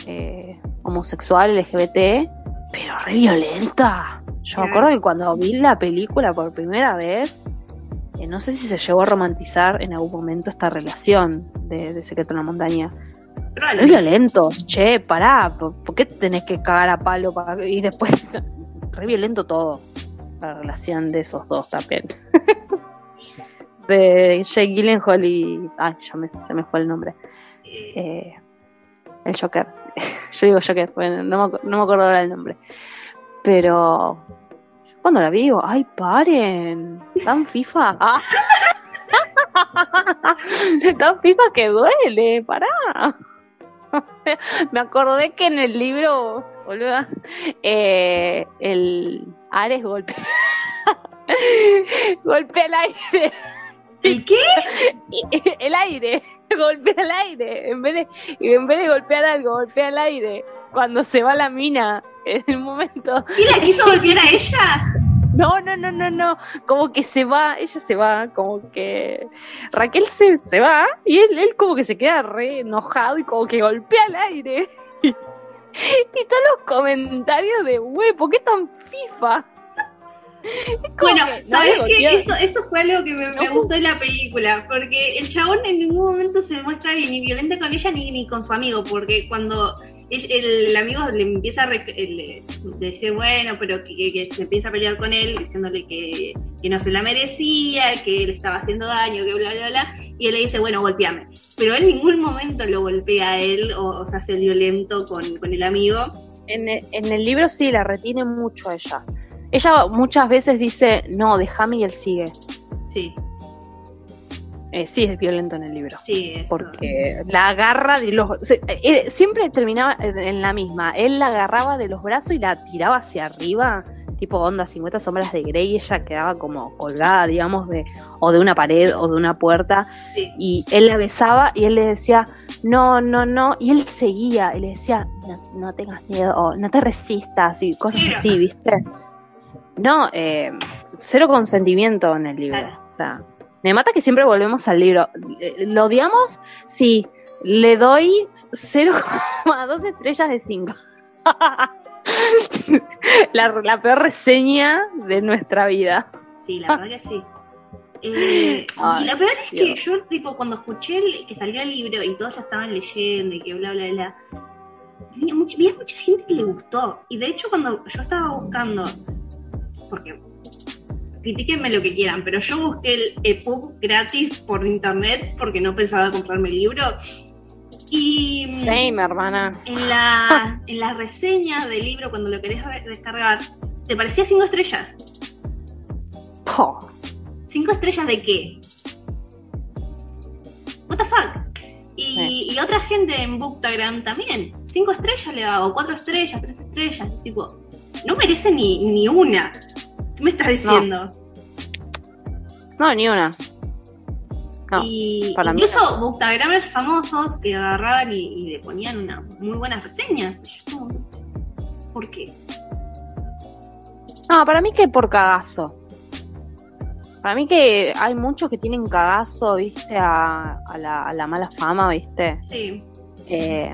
[0.08, 2.30] eh, homosexual, LGBT,
[2.72, 4.24] pero re violenta.
[4.42, 7.50] Yo me acuerdo que cuando vi la película por primera vez,
[8.20, 12.04] eh, no sé si se llegó a romantizar en algún momento esta relación de, de
[12.04, 12.90] Secreto en la Montaña.
[13.56, 18.12] Re violentos, che, pará, ¿por, por qué tenés que cagar a palo para y después
[18.92, 19.82] re violento todo?
[20.42, 22.06] La relación de esos dos también.
[23.88, 27.16] de Jake Gyllenhaal y ay, ya me, se me fue el nombre.
[27.66, 28.36] Eh, Eh,
[29.26, 29.68] el Joker.
[30.32, 32.58] Yo digo Joker, bueno, no, me, no me acuerdo ahora el nombre.
[33.44, 34.18] Pero
[34.86, 37.98] yo cuando la vi digo, ay, paren, tan FIFA.
[40.22, 40.36] Ah.
[40.98, 42.68] tan FIFA que duele, pará.
[44.72, 47.08] Me acordé que en el libro, boluda,
[47.64, 50.16] eh, el Ares golpea,
[52.24, 53.34] golpea el aire.
[54.04, 54.36] ¿El qué?
[55.60, 56.22] el aire,
[56.58, 58.08] golpea el aire, en vez de,
[58.40, 60.46] en vez de golpear algo, golpea el aire.
[60.72, 64.94] Cuando se va la mina, en el momento, ¿Y la quiso golpear a ella?
[65.34, 69.28] no, no, no, no, no, como que se va, ella se va, como que
[69.72, 73.48] Raquel se, se va, y él, él como que se queda re enojado y como
[73.48, 74.70] que golpea el aire.
[75.72, 79.46] Y todos los comentarios de, güey, ¿por qué tan FIFA?
[81.02, 81.94] Bueno, que ¿sabes qué?
[81.96, 85.80] golpea- Eso, esto fue algo que me, gustó de la película, porque el chabón en
[85.80, 89.74] ningún momento se muestra ni violento con ella ni, ni con su amigo, porque cuando
[90.10, 92.42] el, amigo le empieza a rec- le-
[92.80, 96.70] decir, bueno, pero que, que- que se empieza a pelear con él, diciéndole que, que
[96.70, 100.34] no se la merecía, que él estaba haciendo daño, que bla, bla, bla, y él
[100.34, 101.28] le dice, bueno, golpeame.
[101.56, 105.54] Pero en ningún momento lo golpea a él o, o se hace violento con, con
[105.54, 106.06] el amigo.
[106.48, 109.04] En el, en el libro sí la retiene mucho a ella.
[109.52, 112.32] Ella muchas veces dice, no, déjame y él sigue.
[112.88, 113.14] Sí,
[114.72, 115.98] Eh, sí es violento en el libro.
[116.04, 116.56] sí, eso.
[116.56, 118.38] Porque la agarra de los...
[118.40, 120.92] se- eh, siempre terminaba en, la misma.
[120.92, 123.84] Él la agarraba de los brazos y la tiraba hacia arriba,
[124.20, 127.84] tipo onda 50 sombras de Grey, y ella quedaba como colgada, digamos, de
[128.20, 129.88] o de una pared o de una puerta.
[130.14, 130.32] Sí.
[130.38, 132.28] Y él la besaba y él le decía,
[132.62, 133.56] no, no, no.
[133.60, 137.74] Y él seguía y le decía, no, no tengas miedo, o no te resistas y
[137.76, 138.84] cosas así, ¿viste?
[139.80, 140.52] No, eh,
[140.98, 142.60] cero consentimiento en el libro.
[142.60, 142.80] Claro.
[142.86, 143.22] O sea,
[143.64, 145.10] Me mata que siempre volvemos al libro.
[145.40, 146.40] Eh, ¿Lo odiamos?
[146.66, 147.08] Sí.
[147.44, 150.74] Le doy 0,2 estrellas de 5.
[153.34, 156.12] la, la peor reseña de nuestra vida.
[156.42, 157.22] Sí, la verdad que sí.
[158.02, 158.66] Eh,
[159.02, 162.16] y lo peor es que yo, tipo, cuando escuché el- que salió el libro y
[162.16, 164.16] todos ya estaban leyendo y que bla, bla, bla,
[165.16, 167.02] había, mucha, había mucha gente que le gustó.
[167.10, 168.86] Y de hecho, cuando yo estaba buscando,
[169.90, 170.20] porque
[171.22, 176.12] critiquenme lo que quieran, pero yo busqué el EPUB gratis por internet porque no pensaba
[176.12, 176.84] comprarme el libro.
[177.92, 179.52] Y Same, hermana.
[179.66, 183.40] en la, en la reseña del libro, cuando lo querés descargar,
[183.86, 184.96] te parecía cinco estrellas.
[186.46, 186.92] Po.
[187.46, 188.62] ¿Cinco estrellas de qué?
[190.88, 191.50] What the fuck?
[191.96, 194.54] Y, y otra gente en Booktagram también.
[194.62, 197.10] Cinco estrellas le hago, cuatro estrellas, tres estrellas.
[197.22, 197.60] Tipo,
[198.06, 199.52] no merece ni, ni una.
[200.20, 201.10] ¿Qué me estás diciendo?
[202.78, 203.34] No, ni una.
[204.70, 209.58] No, y para mí incluso Bookstagramers famosos que agarraban y, y le ponían una, muy
[209.58, 210.44] buenas reseñas.
[210.68, 210.90] Yo
[211.94, 212.34] ¿Por qué?
[214.30, 215.74] No, para mí que por cagazo.
[217.22, 221.50] Para mí que hay muchos que tienen cagazo, viste, a, a la, a la mala
[221.50, 222.40] fama, viste.
[222.42, 222.84] Sí.
[223.26, 223.74] Eh,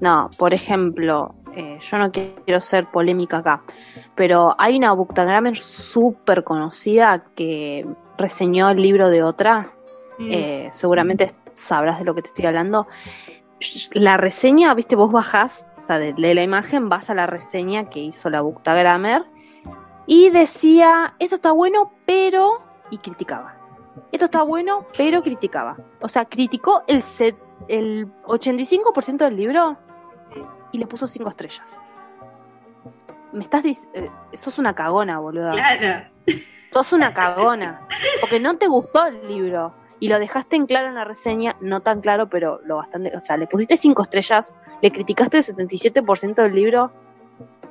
[0.00, 3.62] no, por ejemplo, eh, yo no quiero ser polémica acá,
[4.14, 7.86] pero hay una bookstagrammer súper conocida que
[8.18, 9.72] reseñó el libro de otra.
[10.18, 10.30] Mm.
[10.30, 12.86] eh, seguramente sabrás de lo que te estoy hablando.
[13.92, 17.88] La reseña, viste, vos bajás, o sea, de, de la imagen vas a la reseña
[17.88, 19.22] que hizo la bookstagrammer
[20.06, 22.60] y decía, esto está bueno, pero...
[22.90, 23.56] y criticaba.
[24.10, 25.76] Esto está bueno, pero criticaba.
[26.00, 27.36] O sea, criticó el, set,
[27.68, 29.78] el 85% del libro
[30.72, 31.84] y le puso 5 estrellas.
[33.32, 34.12] Me estás diciendo...
[34.32, 35.52] sos una cagona, boludo.
[35.52, 36.04] Claro.
[36.26, 37.86] Sos una cagona.
[38.20, 39.74] Porque no te gustó el libro.
[40.00, 43.16] Y lo dejaste en claro en la reseña, no tan claro, pero lo bastante.
[43.16, 46.92] O sea, le pusiste cinco estrellas, le criticaste el 77% del libro.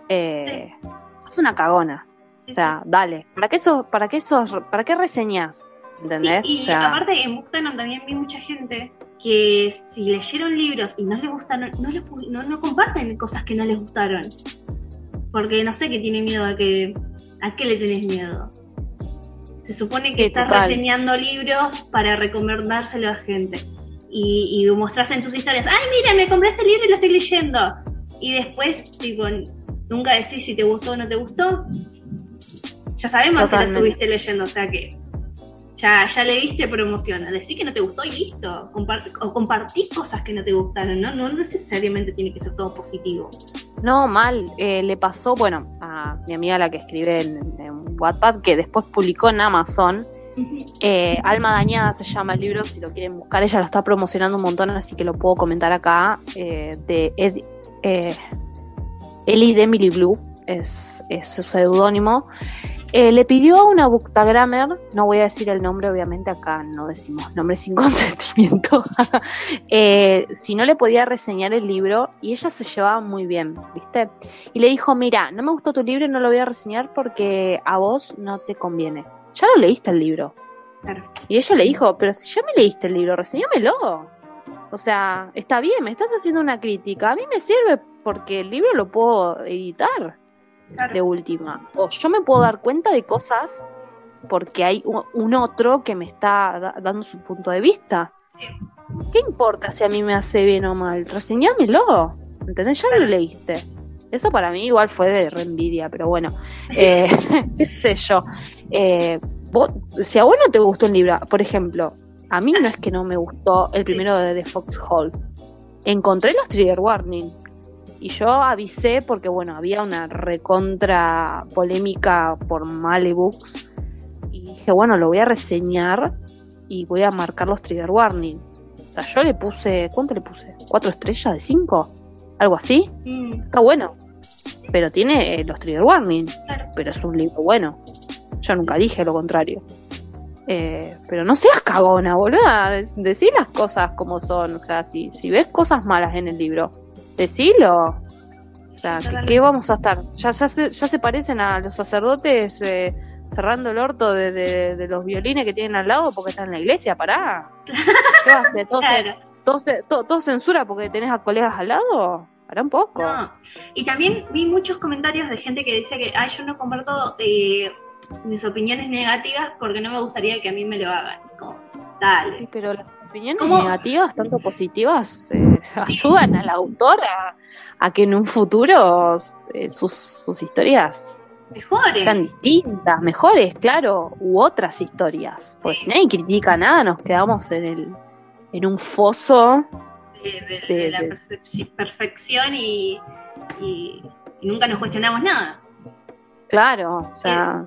[0.08, 0.74] Eh,
[1.20, 2.08] Sos una cagona.
[2.40, 3.28] Sí, O sea, dale.
[3.36, 5.68] ¿Para qué sos, para qué sos, para qué reseñas?
[6.02, 6.46] ¿Entendés?
[6.46, 8.92] Sí, y o sea, aparte en Bookstagram también vi mucha gente
[9.24, 11.90] que si leyeron libros y no les gustan, no,
[12.30, 14.30] no, no comparten cosas que no les gustaron.
[15.32, 16.94] Porque no sé qué tiene miedo a que.
[17.42, 18.52] ¿A qué le tenés miedo?
[19.64, 20.68] Se supone que Sí, estás total.
[20.70, 23.60] reseñando libros para recomendárselo a gente.
[24.10, 27.10] Y, y mostrás en tus historias, ¡ay, mira, me compré este libro y lo estoy
[27.10, 27.60] leyendo!
[28.20, 29.24] Y después, tipo,
[29.90, 31.66] nunca decís si te gustó o no te gustó.
[32.98, 34.90] Ya sabemos que lo estuviste leyendo, o sea que
[35.82, 37.26] ya, ya le diste promoción.
[37.32, 38.70] Decir que no te gustó y listo.
[38.74, 41.14] Compart- o compartís cosas que no te gustaron, ¿no?
[41.16, 43.30] No necesariamente tiene que ser todo positivo.
[43.82, 44.46] No, mal.
[44.58, 48.86] Eh, le pasó, bueno, a mi amiga la que escribe en, en Wattpad, que después
[48.86, 50.08] publicó en Amazon.
[50.80, 53.44] Eh, Alma Dañada se llama el libro, si lo quieren buscar.
[53.44, 56.20] Ella lo está promocionando un montón, así que lo puedo comentar acá.
[56.36, 57.44] eh, de Ed-
[57.84, 58.16] eh,
[59.26, 60.18] Ellie de Emily Blue,
[60.48, 62.28] es, es su seudónimo.
[62.94, 66.88] Eh, le pidió a una bookstagrammer, no voy a decir el nombre, obviamente acá no
[66.88, 68.84] decimos nombres sin consentimiento,
[69.70, 74.10] eh, si no le podía reseñar el libro y ella se llevaba muy bien, ¿viste?
[74.54, 76.94] Y le dijo, mira, no me gustó tu libro y no lo voy a reseñar
[76.94, 79.06] porque a vos no te conviene.
[79.36, 80.36] Ya lo leíste el libro.
[80.82, 81.10] Claro.
[81.30, 84.10] Y ella le dijo, pero si ya me leíste el libro, reseñámelo.
[84.70, 87.12] O sea, está bien, me estás haciendo una crítica.
[87.12, 90.21] A mí me sirve porque el libro lo puedo editar
[90.74, 90.94] Claro.
[90.94, 91.70] de última.
[91.76, 93.64] O yo me puedo dar cuenta de cosas
[94.30, 98.14] porque hay un, otro que me está da- dando su punto de vista.
[98.28, 98.46] Sí.
[99.12, 101.06] ¿Qué importa si a mí me hace bien o mal?
[101.06, 102.16] Reseñámelo.
[102.48, 102.82] ¿Entendés?
[102.82, 103.64] Ya lo leíste.
[104.12, 106.36] Eso para mí igual fue de reenvidia, pero bueno.
[106.76, 107.08] Eh,
[107.58, 108.24] ¿Qué sé yo?
[108.70, 109.20] Eh,
[109.52, 111.94] vos- si a vos no te gustó un libro, por ejemplo,
[112.30, 115.12] a mí no es que no me gustó el primero de The Foxhole.
[115.86, 117.32] Encontré los trigger warning.
[118.02, 123.68] Y yo avisé porque, bueno, había una recontra polémica por Male Books.
[124.32, 126.14] Y dije, bueno, lo voy a reseñar
[126.68, 128.38] y voy a marcar los trigger warning.
[128.38, 130.56] O sea, yo le puse, ¿cuánto le puse?
[130.68, 131.94] ¿Cuatro estrellas de cinco?
[132.40, 132.90] ¿Algo así?
[133.06, 133.94] Mm, Está bueno.
[134.72, 136.26] Pero tiene eh, los trigger warning.
[136.46, 136.72] Claro.
[136.76, 137.84] Pero es un libro bueno.
[138.42, 139.62] Yo nunca dije lo contrario.
[140.48, 142.72] Eh, pero no seas cagona, boluda.
[142.80, 144.56] Dec- Decí las cosas como son.
[144.56, 146.72] O sea, si, si ves cosas malas en el libro,
[147.18, 147.98] decilo.
[148.72, 150.00] O sea, Sí, ¿qué, vamos a estar?
[150.14, 152.96] Ya, ya, se, ya se parecen a los sacerdotes eh,
[153.30, 156.52] cerrando el orto de, de- de los violines que tienen al lado porque están en
[156.54, 156.96] la iglesia.
[156.96, 157.50] Pará.
[157.66, 158.68] ¿Qué va a hacer?
[158.68, 159.16] ¿Todo, Claro.
[159.46, 162.28] todo, se- todo- todo censura porque tenés a colegas al lado?
[162.54, 163.02] Un poco.
[163.02, 163.32] No.
[163.76, 167.72] Y también vi muchos comentarios de gente que decía que, ay, yo no comparto eh,
[168.26, 171.20] mis opiniones negativas porque no me gustaría que a mí me lo hagan.
[171.24, 171.58] Es como,
[172.02, 172.40] dale.
[172.40, 173.58] Sí, pero las opiniones ¿Cómo?
[173.64, 177.36] negativas, tanto positivas, eh, ayudan al autor a,
[177.80, 179.16] a que en un futuro
[179.54, 182.04] eh, sus, sus historias Mejores.
[182.04, 185.58] sean distintas, mejores, claro, u otras historias.
[185.62, 185.84] Porque Sí.
[185.86, 187.96] si nadie critica nada, nos quedamos en el
[188.54, 189.64] en un foso.
[190.24, 191.00] de, de- de- de la
[191.76, 193.00] perfección y,
[193.62, 194.04] y-
[194.42, 195.60] y nunca nos cuestionamos nada.
[196.48, 197.66] Claro, o sea,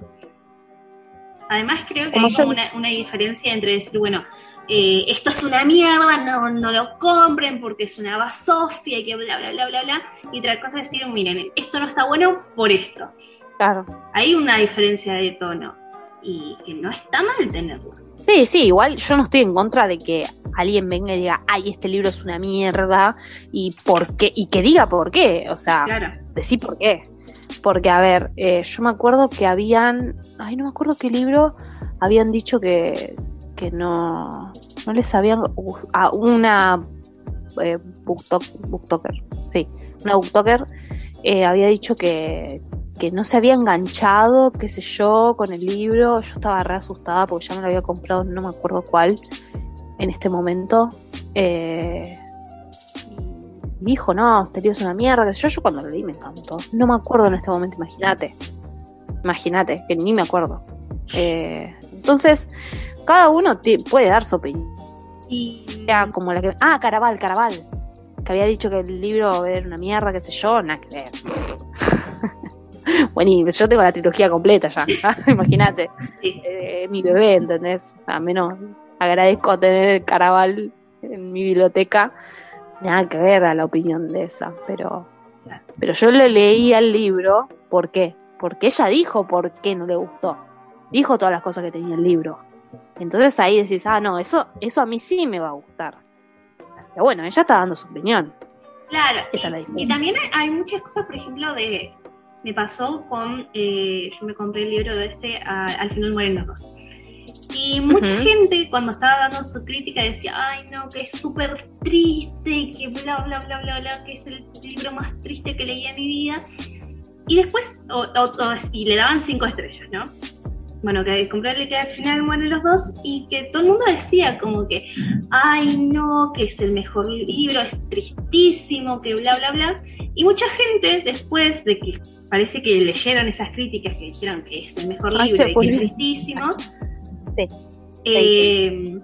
[1.48, 4.24] Además creo que hay como una, una diferencia entre decir, bueno,
[4.68, 9.14] eh, esto es una mierda, no, no lo compren porque es una basofia y que
[9.16, 10.02] bla, bla, bla, bla, bla.
[10.32, 13.10] Y otra cosa es decir, miren, esto no está bueno por esto.
[13.58, 13.84] claro.
[14.14, 15.74] Hay una diferencia de tono
[16.22, 17.92] y que no está mal tenerlo.
[18.16, 20.26] Sí, sí, igual yo no estoy en contra de que
[20.56, 23.16] alguien venga y diga, ay, este libro es una mierda,
[23.52, 26.10] y por qué, y que diga por qué, o sea, Claro.
[26.32, 27.02] decí por qué.
[27.64, 31.56] Porque, a ver, eh, yo me acuerdo que habían, ay, no me acuerdo qué libro,
[31.98, 33.16] habían dicho que,
[33.56, 34.52] que no,
[34.86, 36.86] no les habían, uh, a una
[37.62, 39.14] eh, booktok- booktoker,
[39.50, 39.66] sí,
[40.04, 40.66] una booktoker
[41.22, 42.60] eh, había dicho que,
[42.98, 46.20] que no se había enganchado, qué sé yo, con el libro.
[46.20, 49.18] Yo estaba re asustada porque ya me lo había comprado, no me acuerdo cuál,
[49.98, 50.90] en este momento.
[51.34, 52.18] Eh,
[53.92, 55.48] dijo, no, este libro es una mierda, yo.
[55.48, 56.56] Yo cuando lo leí me encantó.
[56.72, 58.34] No me acuerdo en este momento, imagínate.
[59.22, 60.64] Imagínate, que ni me acuerdo.
[61.14, 62.48] Eh, entonces,
[63.04, 64.74] cada uno puede dar su opinión.
[65.28, 66.54] Y Era como la que.
[66.60, 67.66] Ah, Caraval, Caraval.
[68.24, 71.10] Que había dicho que el libro era una mierda, qué sé yo, nada que ver.
[73.14, 74.86] bueno, y yo tengo la trilogía completa ya.
[75.30, 75.90] Imagínate.
[76.22, 77.96] Eh, mi bebé, ¿entendés?
[78.06, 78.54] A menos
[78.98, 80.72] agradezco tener el Caraval
[81.02, 82.12] en mi biblioteca.
[82.84, 85.06] Nada que ver a la opinión de esa, pero.
[85.78, 88.14] Pero yo le leí al libro, ¿por qué?
[88.38, 90.38] Porque ella dijo por qué no le gustó.
[90.90, 92.38] Dijo todas las cosas que tenía el libro.
[93.00, 95.96] Entonces ahí decís, ah, no, eso, eso a mí sí me va a gustar.
[96.94, 98.32] Pero bueno, ella está dando su opinión.
[98.88, 99.84] Claro, Esa es la y, diferencia.
[99.84, 101.92] y también hay muchas cosas, por ejemplo, de
[102.44, 106.34] me pasó con, eh, yo me compré el libro de este a- al final mueren
[106.36, 106.73] los dos.
[107.56, 112.72] Y mucha gente cuando estaba dando su crítica decía, ay no, que es súper triste,
[112.76, 115.96] que bla, bla, bla, bla, bla, que es el libro más triste que leí en
[115.96, 116.42] mi vida.
[117.28, 120.10] Y después, o- o- o- y le daban cinco estrellas, ¿no?
[120.82, 124.36] Bueno, que comprarle que al final mueren los dos y que todo el mundo decía
[124.38, 124.86] como que,
[125.30, 129.76] ay no, que es el mejor libro, es tristísimo, que bla, bla, bla.
[130.14, 131.98] Y mucha gente después de que
[132.28, 135.78] parece que leyeron esas críticas que dijeron que es el mejor libro y que es
[135.78, 136.42] tristísimo,
[137.34, 137.48] Sí.
[138.04, 138.98] eh,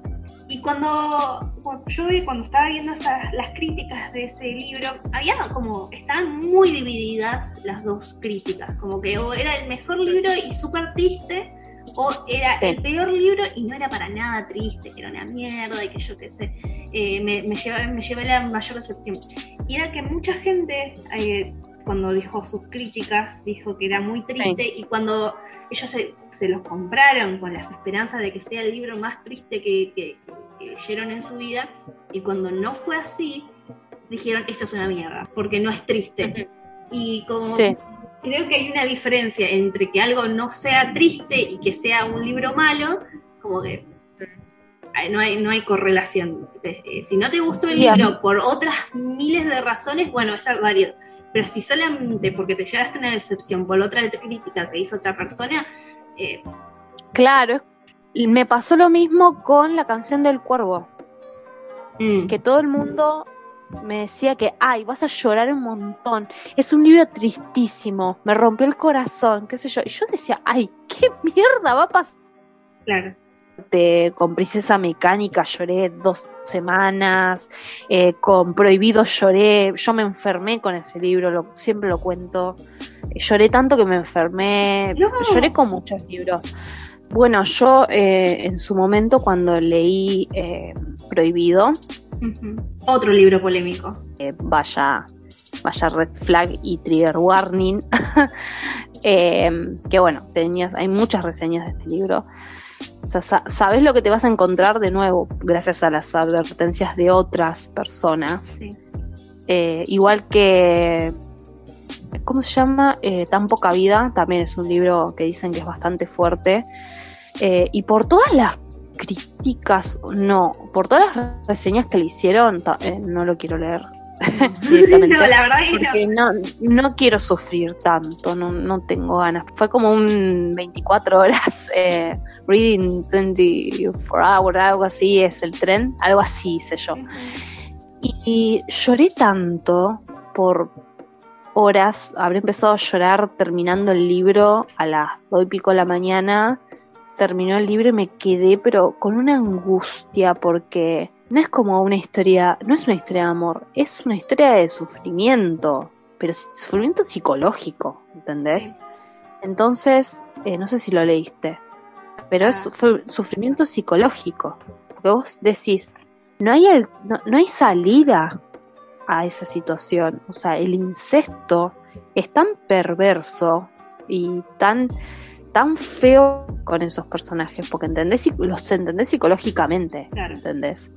[0.48, 5.88] y cuando, cuando yo cuando estaba viendo esas, las críticas de ese libro, había como,
[5.92, 10.92] estaban muy divididas las dos críticas, como que o era el mejor libro y súper
[10.94, 11.52] triste,
[11.94, 12.66] o era Sí.
[12.66, 16.00] el peor libro y no era para nada triste, que era una mierda y que
[16.00, 16.52] yo qué sé,
[16.92, 19.18] eh, me, me, llevé, me llevé la mayor decepción.
[19.68, 21.54] Y era que mucha gente, eh,
[21.84, 25.34] cuando dijo sus críticas, dijo que era muy triste y cuando
[25.70, 29.62] ellos se, se los compraron con las esperanzas de que sea el libro más triste
[29.62, 30.16] que, que-
[30.58, 31.68] que leyeron en su vida,
[32.12, 33.44] y cuando no fue así,
[34.10, 36.48] dijeron, esto es una mierda, porque no es triste.
[36.90, 37.76] Y como Sí.
[38.22, 42.22] creo que hay una diferencia entre que algo no sea triste y que sea un
[42.24, 43.00] libro malo,
[43.40, 43.84] como que
[44.92, 46.48] ay, no hay, no hay correlación.
[46.62, 50.60] Eh, si no te gustó el Sí, libro por otras miles de razones, bueno, ya
[50.60, 50.94] válido.
[51.32, 55.66] Pero si solamente porque te llevaste una decepción por otra crítica que hizo otra persona,
[56.16, 56.42] eh,
[57.12, 57.58] Claro,
[58.14, 60.88] me pasó lo mismo con la canción del cuervo.
[61.98, 63.26] mm, que todo el mundo
[63.84, 66.28] me decía que, ay, vas a llorar un montón.
[66.56, 69.82] Es un libro tristísimo, me rompió el corazón, qué sé yo.
[69.84, 72.20] Y yo decía, ay, ¿qué mierda va a pasar?
[72.84, 73.14] claro.
[74.14, 77.48] Con Princesa Mecánica lloré dos semanas,
[77.88, 82.56] eh, con Prohibido lloré, yo me enfermé con ese libro, lo- siempre lo cuento.
[83.10, 85.08] Eh, lloré tanto que me enfermé, No.
[85.34, 86.40] lloré con muchos libros.
[87.10, 90.74] Bueno, yo eh, en su momento cuando leí eh,
[91.08, 91.74] Prohibido.
[92.86, 94.04] Otro libro polémico.
[94.44, 95.04] vaya,
[95.64, 97.80] vaya red flag y trigger warning.
[99.02, 99.50] Eh,
[99.88, 102.26] que bueno, tenías, hay muchas reseñas de este libro.
[103.02, 106.14] O sea, sa- sabes lo que te vas a encontrar de nuevo, gracias a las
[106.14, 108.46] advertencias de otras personas.
[108.46, 108.70] Sí.
[109.46, 111.12] Eh, igual que.
[112.24, 112.98] ¿Cómo se llama?
[113.02, 114.12] Eh, Tan poca vida.
[114.14, 116.64] También es un libro que dicen que es bastante fuerte.
[117.40, 118.60] Eh, y por todas las
[118.96, 122.62] críticas, no, por todas las reseñas que le hicieron,
[123.06, 123.82] no lo quiero leer.
[124.60, 125.16] directamente.
[125.16, 129.44] No, la verdad es que porque no, no quiero sufrir tanto, no, no tengo ganas.
[129.54, 136.20] Fue como un 24 horas eh, reading 24 hours, algo así es el tren, algo
[136.20, 136.94] así hice yo.
[138.02, 140.00] Y lloré tanto
[140.34, 140.70] por
[141.54, 145.84] horas, habré empezado a llorar terminando el libro a las dos y pico de la
[145.84, 146.60] mañana,
[147.16, 151.94] terminó el libro y me quedé pero con una angustia porque no es como una
[151.96, 158.02] historia, no es una historia de amor, es una historia de sufrimiento, pero sufrimiento psicológico,
[158.14, 158.76] ¿entendés?
[159.42, 161.58] Entonces, eh, no sé si lo leíste,
[162.28, 164.56] pero es su- sufrimiento psicológico,
[164.88, 165.94] porque vos decís,
[166.40, 168.40] no hay, el- no, no hay salida
[169.06, 171.72] a esa situación, o sea, el incesto
[172.14, 173.68] es tan perverso
[174.08, 174.88] y tan
[175.52, 180.34] tan feo con esos personajes, porque entendés, los entendés psicológicamente, Claro.
[180.34, 180.90] ¿entendés?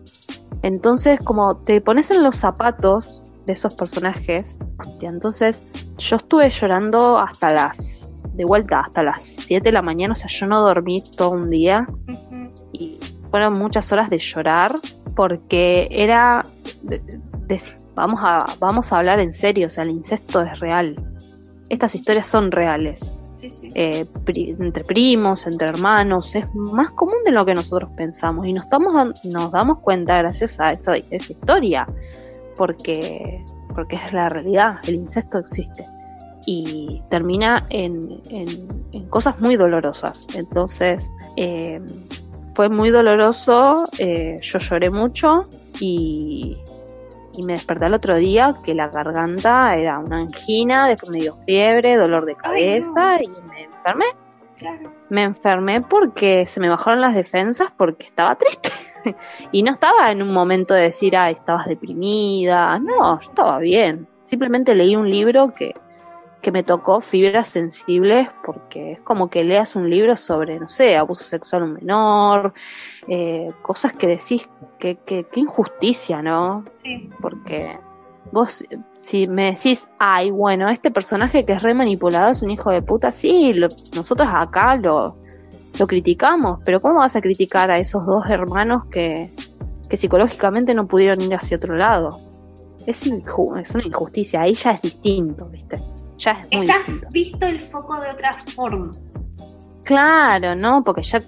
[0.62, 5.64] Entonces, como te pones en los zapatos de esos personajes, hostia, entonces
[5.98, 10.28] yo estuve llorando hasta las, de vuelta, hasta las 7 de la mañana, o sea,
[10.30, 11.86] yo no dormí todo un día
[12.72, 13.00] y
[13.30, 14.80] fueron muchas horas de llorar
[15.16, 16.46] porque era,
[16.84, 17.60] de- de-
[17.96, 20.96] vamos, a, vamos a hablar en serio, o sea, el incesto es real.
[21.70, 23.20] Estas historias son reales
[23.76, 28.66] Eh, entre primos, entre hermanos, es más común de lo que nosotros pensamos y nos,
[28.66, 31.88] estamos nos damos cuenta gracias a esa, esa historia,
[32.56, 35.86] porque, porque es la realidad, el incesto existe
[36.46, 38.22] y termina en
[39.10, 40.28] cosas muy dolorosas.
[40.36, 41.80] Entonces, eh,
[42.54, 45.48] fue muy doloroso, eh, yo lloré mucho
[45.80, 46.58] y,
[47.34, 51.36] y me desperté el otro día que la garganta era una angina, después me dio
[51.36, 54.06] fiebre, dolor de Ay, cabeza y me enfermé.
[54.58, 54.94] Claro.
[55.10, 58.70] Me enfermé porque se me bajaron las defensas porque estaba triste.
[59.52, 62.80] y no estaba en un momento de decir, ay, estabas deprimida.
[62.80, 64.08] No, yo estaba bien.
[64.24, 65.76] Simplemente leí un libro que,
[66.44, 70.96] que me tocó fibras sensibles porque es como que leas un libro sobre, no sé,
[70.96, 72.54] abuso sexual a un menor,
[73.08, 76.66] eh, cosas que decís, que, que, que injusticia, ¿no?
[76.84, 77.10] Sí.
[77.20, 77.80] porque
[78.32, 78.66] vos
[79.00, 82.82] si me decís, ay, bueno, este personaje que es re manipulador es un hijo de
[82.82, 85.18] puta, sí, lo- nosotros acá lo,
[85.80, 89.30] lo criticamos, pero ¿cómo vas a criticar a esos dos hermanos que,
[89.90, 92.20] que psicológicamente no pudieron ir hacia otro lado?
[92.86, 95.80] Es, inju- es una injusticia, ahí ya es distinto, ¿viste?
[96.24, 97.08] Ya es muy Estás distinto.
[97.12, 98.92] visto el foco de otra forma.
[99.84, 100.84] Claro, ¿no?
[100.84, 101.20] Porque ya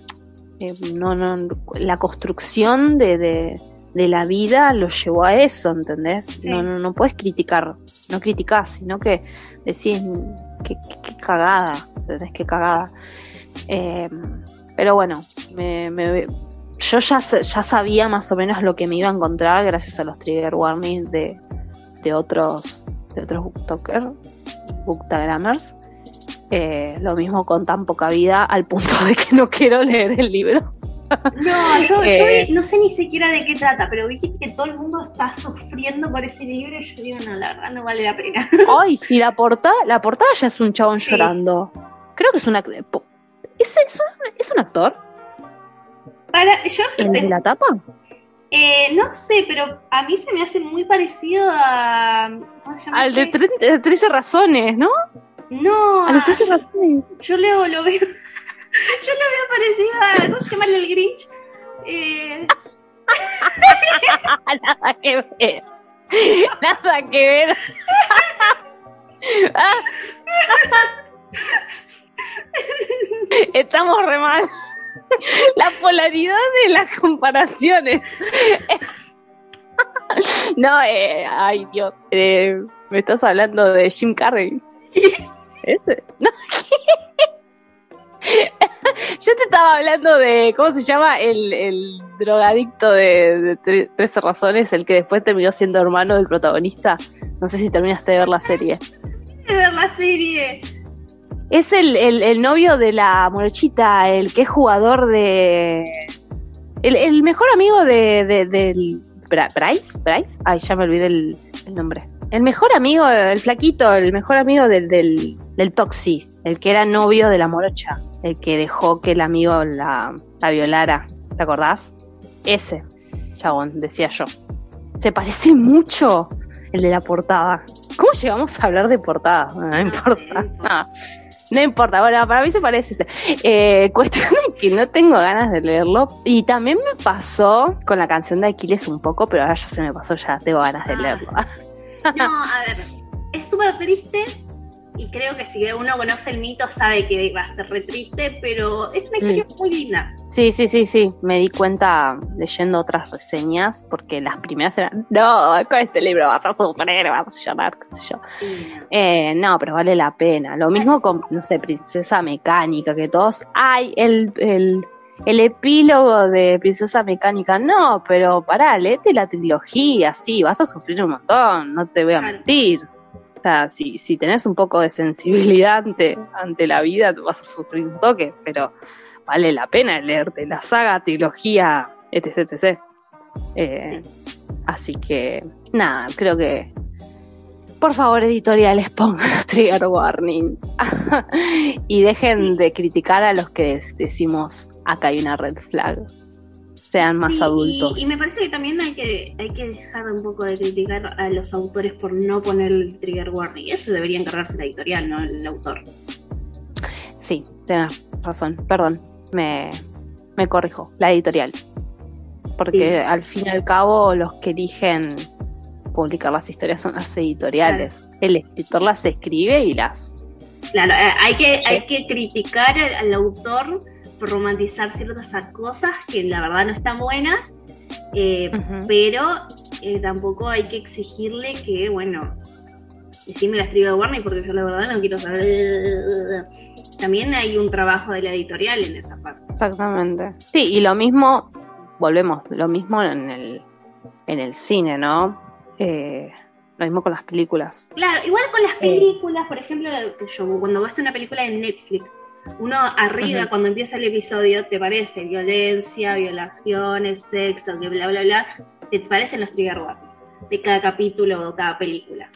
[0.60, 3.62] eh, no, no, la construcción de, de,
[3.94, 6.26] de la vida lo llevó a eso, ¿entendés?
[6.40, 6.50] Sí.
[6.50, 7.76] No, no, no puedes criticar,
[8.10, 9.24] no criticás, sino que
[9.66, 10.02] decís,
[10.64, 12.30] qué, qué- cagada, ¿entendés?
[12.34, 12.86] Qué cagada.
[13.68, 14.10] Eh,
[14.78, 15.26] pero bueno,
[15.56, 16.28] me, me-
[16.78, 20.04] yo ya, ya sabía más o menos lo que me iba a encontrar gracias a
[20.04, 21.40] los trigger warnings de,
[22.04, 22.86] de otros
[23.16, 24.35] de otros booktalkers y
[24.86, 25.76] booktagrammers.
[26.52, 30.32] Eh, lo mismo con tan poca vida al punto de que no quiero leer el
[30.32, 30.74] libro.
[31.36, 32.48] No, yo, Eh.
[32.52, 36.12] no sé ni siquiera de qué trata, pero vi que todo el mundo está sufriendo
[36.12, 38.48] por ese libro y yo digo, no, la verdad no vale la pena.
[38.82, 41.12] Ay, si la portada, la portada ya es un chabón Sí.
[41.12, 41.72] llorando.
[42.16, 42.60] Creo que es una
[43.60, 44.96] ¿Es, es, un, es un actor?
[46.32, 47.66] Para, yo ¿El de la tapa?
[48.56, 52.30] Eh, no sé, pero a mí se me hace muy parecido a.
[52.64, 53.02] ¿Cómo se llama?
[53.02, 53.40] Al de este?
[53.40, 54.90] tre- de 13 razones, ¿no?
[55.50, 57.04] No, Al de a- 13 razones.
[57.22, 58.00] yo lo, lo veo.
[59.06, 60.04] Yo lo veo parecido a.
[60.28, 61.28] ¿Cómo se llama el Grinch?
[61.86, 62.46] Eh,
[64.62, 65.64] Nada que ver.
[66.62, 67.58] Nada que ver.
[73.54, 74.44] Estamos re mal.
[75.56, 76.36] La polaridad
[76.66, 78.02] de las comparaciones.
[80.56, 81.96] No, eh, ay Dios.
[82.12, 84.62] eh, me estás hablando de Jim Carrey.
[85.64, 86.04] ¿Ese?
[86.20, 86.30] No.
[89.20, 91.20] Yo te estaba hablando de, ¿cómo se llama?
[91.20, 96.28] El, el drogadicto de, de Tre- 13 razones, el que después terminó siendo hermano del
[96.28, 96.98] protagonista.
[97.42, 98.80] No sé si terminaste de ver la serie.
[99.48, 100.62] de ver la serie.
[101.58, 105.86] Es el, el, el novio de la morochita, el que es jugador de...
[106.84, 109.02] El, el mejor amigo de, de- del...
[109.30, 110.00] ¿Bryce?
[110.04, 110.40] ¿Bryce?
[110.46, 112.08] Ay, ya me olvidé el, el nombre.
[112.32, 116.86] El mejor amigo, el flaquito, el mejor amigo del, del, del Toxi, el que era
[116.86, 121.08] novio de la morocha, el que dejó que el amigo la, la violara.
[121.38, 121.96] ¿Te acordás?
[122.46, 122.84] Ese,
[123.40, 124.26] chabón, decía yo.
[124.98, 126.28] Se parece mucho
[126.72, 127.64] el de la portada.
[127.98, 129.54] ¿Cómo llegamos a hablar de portada?
[129.56, 130.42] No, No importa.
[130.44, 130.86] no
[131.52, 133.06] no importa, bueno, para mí se parece.
[133.44, 136.08] Eh, cuestión de que no tengo ganas de leerlo.
[136.24, 139.82] Y también me pasó con la canción de Aquiles un poco, pero ahora ya se
[139.82, 140.98] me pasó, ya tengo ganas de Ah.
[140.98, 141.32] leerlo.
[142.16, 142.78] No, a ver,
[143.34, 144.26] es súper triste
[144.98, 148.36] y creo que si uno conoce el mito sabe que va a ser re triste,
[148.42, 150.16] pero es una historia muy linda.
[150.30, 151.08] Sí, sí, sí, sí.
[151.22, 156.46] Me di cuenta leyendo otras reseñas, porque las primeras eran, no, con este libro vas
[156.46, 158.22] a sufrir, vas a llorar, qué sé yo.
[158.40, 158.68] Sí.
[158.92, 160.56] Eh, no, pero vale la pena.
[160.58, 164.82] Lo mismo con, no sé, Princesa Mecánica, que todos, ay, el, el,
[165.26, 171.02] el epílogo de Princesa Mecánica, no, pero pará, léete la trilogía, sí, vas a sufrir
[171.04, 172.38] un montón, no te voy a Claro.
[172.38, 172.80] mentir.
[173.46, 177.86] Sea, si, si tenés un poco de sensibilidad ante, ante la vida, vas a sufrir
[177.86, 178.74] un toque, pero
[179.28, 182.80] vale la pena leerte la saga, trilogía, etc, etc.
[183.56, 184.02] Eh,
[184.66, 185.44] Así que,
[185.74, 186.74] nada, creo que
[187.80, 190.62] por favor, editoriales, pongan los trigger warnings.
[191.88, 196.00] y dejen de criticar a los que decimos acá hay una red flag.
[196.96, 198.00] Sean más Sí, adultos.
[198.00, 201.20] Y, y me parece que también hay que, hay que dejar un poco de criticar
[201.20, 203.66] a los autores por no poner el trigger warning.
[203.70, 205.84] Eso debería encargarse la editorial, no el autor.
[207.18, 208.56] Sí, tenés razón.
[208.70, 209.02] Perdón,
[209.34, 209.72] me,
[210.38, 210.90] me corrijo.
[210.98, 211.52] La editorial.
[212.58, 212.96] Porque Sí.
[213.06, 215.18] al fin y al cabo los que eligen
[215.94, 218.08] publicar las historias son las editoriales.
[218.22, 220.26] El escritor las escribe y las...
[220.72, 223.82] Claro, eh, hay que, hay que criticar al, al autor
[224.20, 227.58] romantizar ciertas cosas que la verdad no están buenas,
[228.14, 228.52] eh,
[228.88, 229.22] pero
[229.82, 232.36] eh, tampoco hay que exigirle que, bueno,
[233.26, 236.46] decime la trigger warning porque yo la verdad no quiero saber.
[237.00, 239.44] También hay un trabajo de la editorial en esa parte.
[239.52, 240.34] Exactamente.
[240.48, 241.52] Sí, y lo mismo,
[242.00, 243.62] volvemos, lo mismo en el,
[244.28, 245.42] en el cine, ¿no?
[245.78, 246.32] Eh,
[246.78, 247.92] lo mismo con las películas.
[247.96, 249.90] Claro, igual con las películas, por ejemplo,
[250.60, 252.18] cuando vas a una película en Netflix,
[252.60, 258.46] uno arriba, cuando empieza el episodio, te parece violencia, violaciones, sexo, que bla, bla, bla,
[258.92, 262.30] te parecen los trigger warnings de cada capítulo o cada película.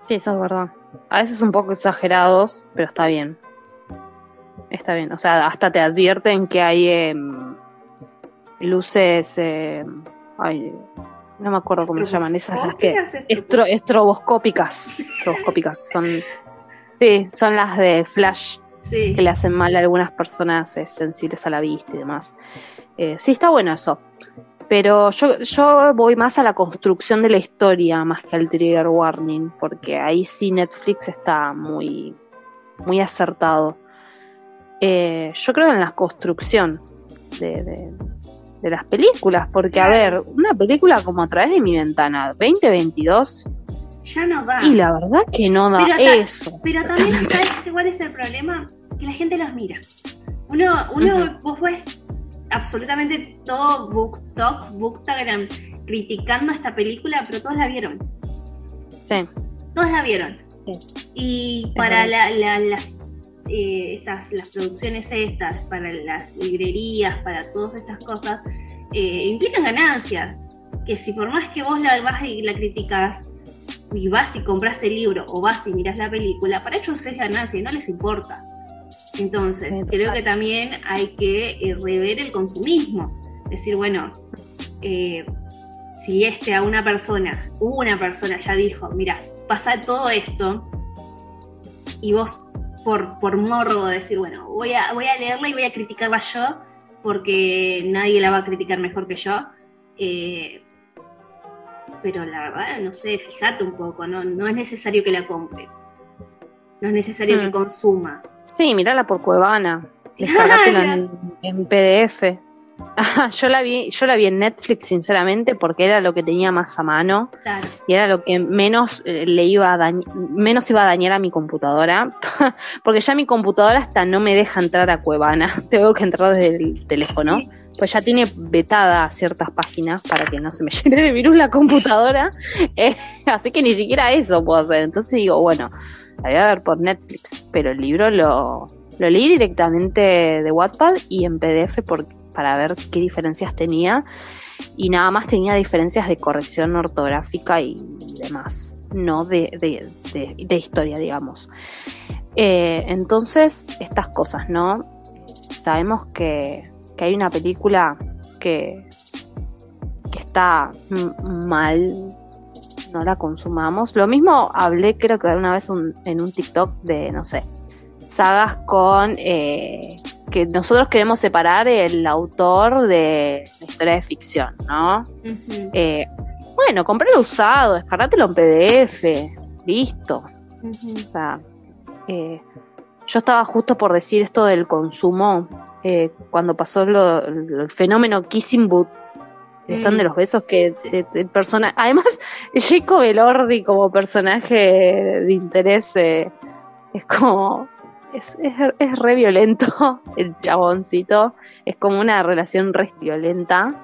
[0.00, 0.70] Sí, eso es verdad.
[1.10, 3.38] A veces un poco exagerados, pero está bien.
[4.70, 5.12] Está bien.
[5.12, 7.56] O sea, hasta te advierten que hay em,
[8.60, 9.38] luces.
[9.38, 10.72] ay,
[11.38, 12.34] no me acuerdo cómo se llaman.
[12.36, 12.90] Esas las que.
[12.90, 13.24] ¿Estroboscópicas?
[13.28, 15.00] Estro, estroboscópicas.
[15.00, 15.78] Estroboscópicas.
[15.84, 16.06] Son.
[16.98, 18.58] Sí, son las de Flash.
[18.84, 19.14] Sí.
[19.14, 22.36] que le hacen mal a algunas personas eh, sensibles a la vista y demás.
[22.98, 23.98] Eh, sí, está bueno eso.
[24.68, 28.88] Pero yo, yo voy más a la construcción de la historia más que al trigger
[28.88, 32.14] warning, porque ahí sí Netflix está muy,
[32.86, 33.76] muy acertado.
[34.80, 36.80] Eh, yo creo en la construcción
[37.40, 37.92] de, de-
[38.62, 43.46] de las películas, porque a ver, una película como a través de mi ventana 2022,
[44.04, 44.62] Ya no va.
[44.62, 46.60] y la verdad que no da Pero eso.
[46.62, 48.66] Pero también, ¿sabes cuál es el problema?
[48.98, 49.80] Que la gente los mira.
[50.50, 52.00] Uno, uno vos ves
[52.50, 55.48] absolutamente todo BookTok, Booktagram,
[55.86, 57.98] criticando esta película, pero todos la vieron.
[59.08, 59.26] Sí.
[59.74, 60.38] Todos la vieron.
[60.66, 60.72] Sí.
[61.14, 63.08] Y para la- la- las,
[63.48, 68.40] eh, estas, las producciones estas, para las librerías, para todas estas cosas,
[68.92, 70.38] eh, implican ganancias.
[70.86, 73.30] Que si por más que vos la vas y la criticas,
[73.94, 77.16] y vas y compras el libro o vas y miras la película, para ellos es
[77.16, 78.44] ganancia y no les importa.
[79.18, 83.20] Entonces, Sí, creo que también hay que eh, rever el consumismo.
[83.48, 84.10] Decir, bueno,
[84.82, 85.24] eh,
[85.94, 90.68] si este a una persona, una persona ya dijo, mira, pasa todo esto,
[92.00, 92.48] y vos
[92.84, 96.58] por, por morbo decir, bueno, voy a, voy a leerla y voy a criticarla yo,
[97.02, 99.46] porque nadie la va a criticar mejor que yo.
[99.96, 100.62] eh,
[102.04, 105.88] pero la verdad, no sé, fíjate un poco, no, no es necesario que la compres.
[106.82, 107.40] No es necesario Mm.
[107.40, 108.44] que consumas.
[108.52, 109.86] Sí, mirala por Cuevana.
[110.18, 111.10] Descargátela en,
[111.42, 112.38] en PDF.
[112.96, 116.50] Ajá, yo la vi, yo la vi en Netflix, sinceramente, porque era lo que tenía
[116.52, 117.66] más a mano Claro.
[117.86, 119.92] y era lo que menos eh, le iba a
[120.30, 122.16] menos iba a dañar a mi computadora.
[122.84, 125.48] porque ya mi computadora hasta no me deja entrar a Cuevana.
[125.70, 127.38] Tengo que entrar desde el teléfono.
[127.38, 127.48] Sí.
[127.78, 131.50] Pues ya tiene vetada ciertas páginas para que no se me llene de virus la
[131.50, 132.30] computadora.
[132.76, 132.94] Eh,
[133.26, 134.78] así que ni siquiera eso puedo hacer.
[134.82, 135.70] Entonces digo, bueno,
[136.22, 138.68] la voy a ver por Netflix, pero el libro lo,
[138.98, 140.00] lo leí directamente
[140.42, 144.04] de Wattpad y en PDF por- para ver qué diferencias tenía.
[144.76, 147.76] Y nada más tenía diferencias de corrección ortográfica y
[148.22, 149.88] demás, no de, de-
[150.46, 151.48] de- historia, digamos.
[152.36, 154.80] Eh, entonces, estas cosas, ¿no?
[155.56, 156.62] Sabemos que,
[156.96, 157.96] que hay una película
[158.40, 158.88] que,
[160.10, 160.70] que está
[161.22, 162.16] mal,
[162.92, 163.94] no la consumamos.
[163.96, 165.68] Lo mismo hablé, creo que una vez
[166.04, 167.44] en un TikTok de, no sé,
[168.14, 169.96] sagas con eh,
[170.30, 175.02] que nosotros queremos separar el autor de la historia de ficción, ¿no?
[175.72, 176.06] Eh,
[176.56, 179.04] Bueno, compralo usado, descargátelo en PDF,
[179.66, 180.22] listo.
[180.62, 181.40] O sea,
[182.06, 182.40] eh,
[183.06, 185.48] yo estaba justo por decir esto del consumo
[185.82, 188.88] eh, cuando pasó lo- lo- el fenómeno Kissing Boot.
[189.66, 189.98] El stand Mm.
[189.98, 190.90] de los besos que Sí.
[190.90, 192.18] de- de persona además
[192.54, 196.30] Jacob Elordi como personaje de interés eh,
[196.92, 197.66] es como
[198.14, 201.34] es, es, es re violento el chaboncito
[201.64, 203.74] es como una relación re violenta